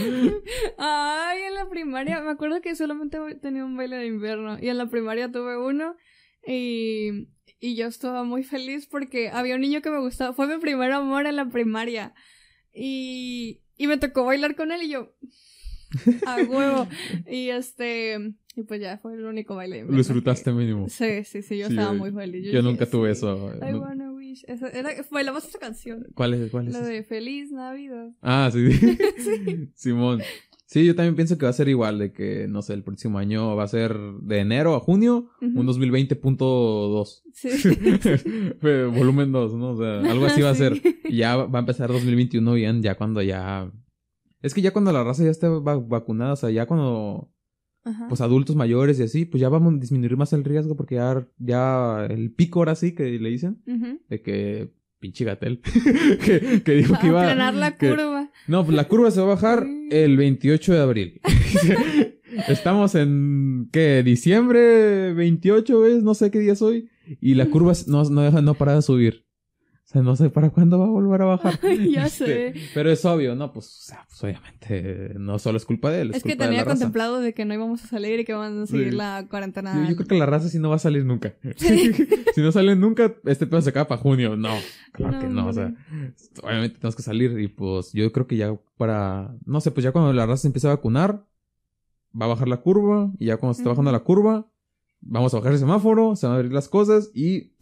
[0.79, 4.79] Ay, en la primaria, me acuerdo que solamente tenía un baile de invierno y en
[4.79, 5.97] la primaria tuve uno
[6.47, 7.29] y,
[7.61, 10.93] y yo estaba muy feliz porque había un niño que me gustaba, fue mi primer
[10.93, 12.15] amor en la primaria
[12.73, 15.15] y, y me tocó bailar con él y yo,
[16.27, 16.89] a huevo,
[17.31, 20.89] y este, y pues ya fue el único baile Lo disfrutaste mínimo.
[20.89, 22.43] Sí, sí, sí, yo Sí, estaba yo- muy feliz.
[22.47, 23.53] Yo dije, nunca tuve sí, eso.
[23.55, 24.45] I No- wanna wish.
[24.49, 26.07] Esa era, bailamos esa canción.
[26.15, 26.51] ¿Cuál es?
[26.51, 26.75] ¿Cuál es?
[26.75, 26.85] Ese?
[26.91, 28.11] de Feliz Navidad.
[28.23, 28.69] Ah, sí.
[29.19, 29.71] Sí.
[29.75, 30.21] Simón.
[30.69, 33.19] Sí, yo también pienso que va a ser igual, de que, no sé, el próximo
[33.19, 37.23] año va a ser de enero a junio, un 2020.2.
[37.33, 37.49] Sí.
[38.99, 39.71] Volumen 2, ¿no?
[39.71, 40.81] O sea, algo así va a ser.
[41.05, 43.71] Y ya va a empezar 2021 bien, ya cuando ya...
[44.43, 47.31] Es que ya cuando la raza ya esté va- vacunada, o sea, ya cuando,
[47.87, 48.09] Ajá.
[48.09, 51.27] pues adultos mayores y así, pues ya vamos a disminuir más el riesgo porque ya,
[51.39, 53.63] ya el pico ahora sí que le dicen,
[54.11, 55.61] de que pinche gatel,
[56.25, 57.25] que, que dijo que a iba...
[57.25, 58.31] frenar la que- curva.
[58.49, 61.21] No, pues la curva se va a bajar el 28 de abril.
[62.49, 64.03] Estamos en, ¿qué?
[64.05, 66.03] Diciembre 28, ¿ves?
[66.03, 66.89] No sé qué día es hoy.
[67.21, 69.26] Y la curva no, no deja, no para de subir.
[69.87, 71.61] O sea, no sé para cuándo va a volver a bajar.
[71.89, 72.61] ya Este, sé.
[72.75, 73.53] Pero es obvio, ¿no?
[73.53, 76.43] Pues, o sea, pues obviamente no solo es culpa de él, es, Es que culpa
[76.45, 76.75] de tenía raza.
[76.77, 78.97] contemplado de que no íbamos a salir y que van a seguir Sí.
[78.97, 79.75] la cuarentena.
[79.85, 81.37] Yo, yo creo que la raza sí no va a salir nunca.
[81.55, 81.93] Sí.
[82.35, 84.37] si no sale nunca, este pedo se acaba para junio.
[84.37, 84.51] No,
[84.93, 85.47] claro No, que no.
[85.47, 85.73] O sea,
[86.43, 89.37] obviamente tenemos que salir y pues yo creo que ya para...
[89.45, 91.25] No sé, pues ya cuando la raza se empiece a vacunar,
[92.21, 94.49] va a bajar la curva y ya cuando se está bajando la curva,
[95.01, 97.53] vamos a bajar el semáforo, se van a abrir las cosas y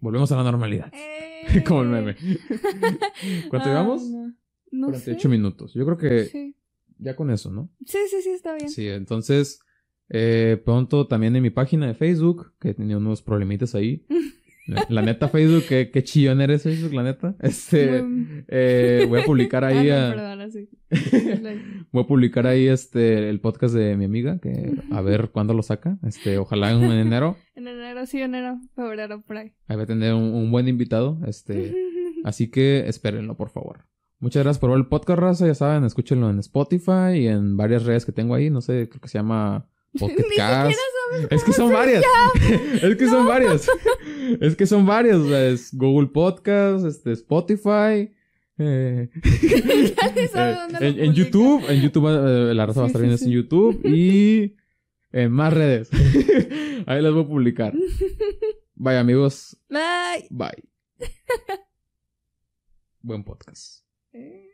[0.00, 0.92] volvemos a la normalidad.
[0.94, 1.62] ¡Eh!
[1.66, 2.16] Como el meme.
[3.48, 4.02] ¿Cuánto llevamos?
[4.08, 4.34] No,
[4.70, 5.28] no 48 sé.
[5.28, 5.74] minutos.
[5.74, 6.54] Yo creo que Sí.
[6.98, 7.70] ya con eso, ¿no?
[7.86, 8.68] sí, sí, sí, está bien.
[8.68, 9.60] Sí, entonces
[10.10, 14.04] eh, pronto también en mi página de Facebook, que tenía unos problemitas ahí.
[14.88, 17.34] La, neta, Facebook, qué, qué chillón eres Facebook, la neta.
[17.40, 18.04] Este,
[18.48, 20.68] eh, voy a publicar ahí, Ah, no, a- perdona, sí.
[21.92, 25.62] voy a publicar ahí este, el podcast de mi amiga, que a ver cuándo lo
[25.62, 25.98] saca.
[26.06, 27.36] Este, ojalá en enero.
[27.58, 29.52] En enero, sí, enero, febrero, por ahí.
[29.66, 31.18] Ahí va a tener un, un buen invitado.
[31.26, 31.74] Este,
[32.24, 33.86] así que espérenlo, por favor.
[34.20, 35.46] Muchas gracias por ver el podcast, raza.
[35.46, 38.48] Ya saben, escúchenlo en Spotify y en varias redes que tengo ahí.
[38.50, 39.68] No sé, creo que se llama
[40.36, 40.76] Sabes
[41.30, 42.04] Es que son varias.
[42.82, 43.68] es que son varias.
[44.40, 45.16] Es que son varias.
[45.16, 48.12] O sea, es Google Podcast, este, Spotify,
[48.58, 49.08] Eh,
[50.72, 51.14] lo en.
[51.14, 53.30] YouTube, en YouTube, eh, la raza va a estar sí, viendo en.
[53.30, 54.56] YouTube y
[55.12, 55.90] en más redes.
[56.86, 57.74] Ahí las voy a publicar.
[58.74, 60.26] Bye amigos, Bye.
[60.30, 60.64] bye.
[63.02, 63.84] Buen podcast.
[64.12, 64.47] Eh.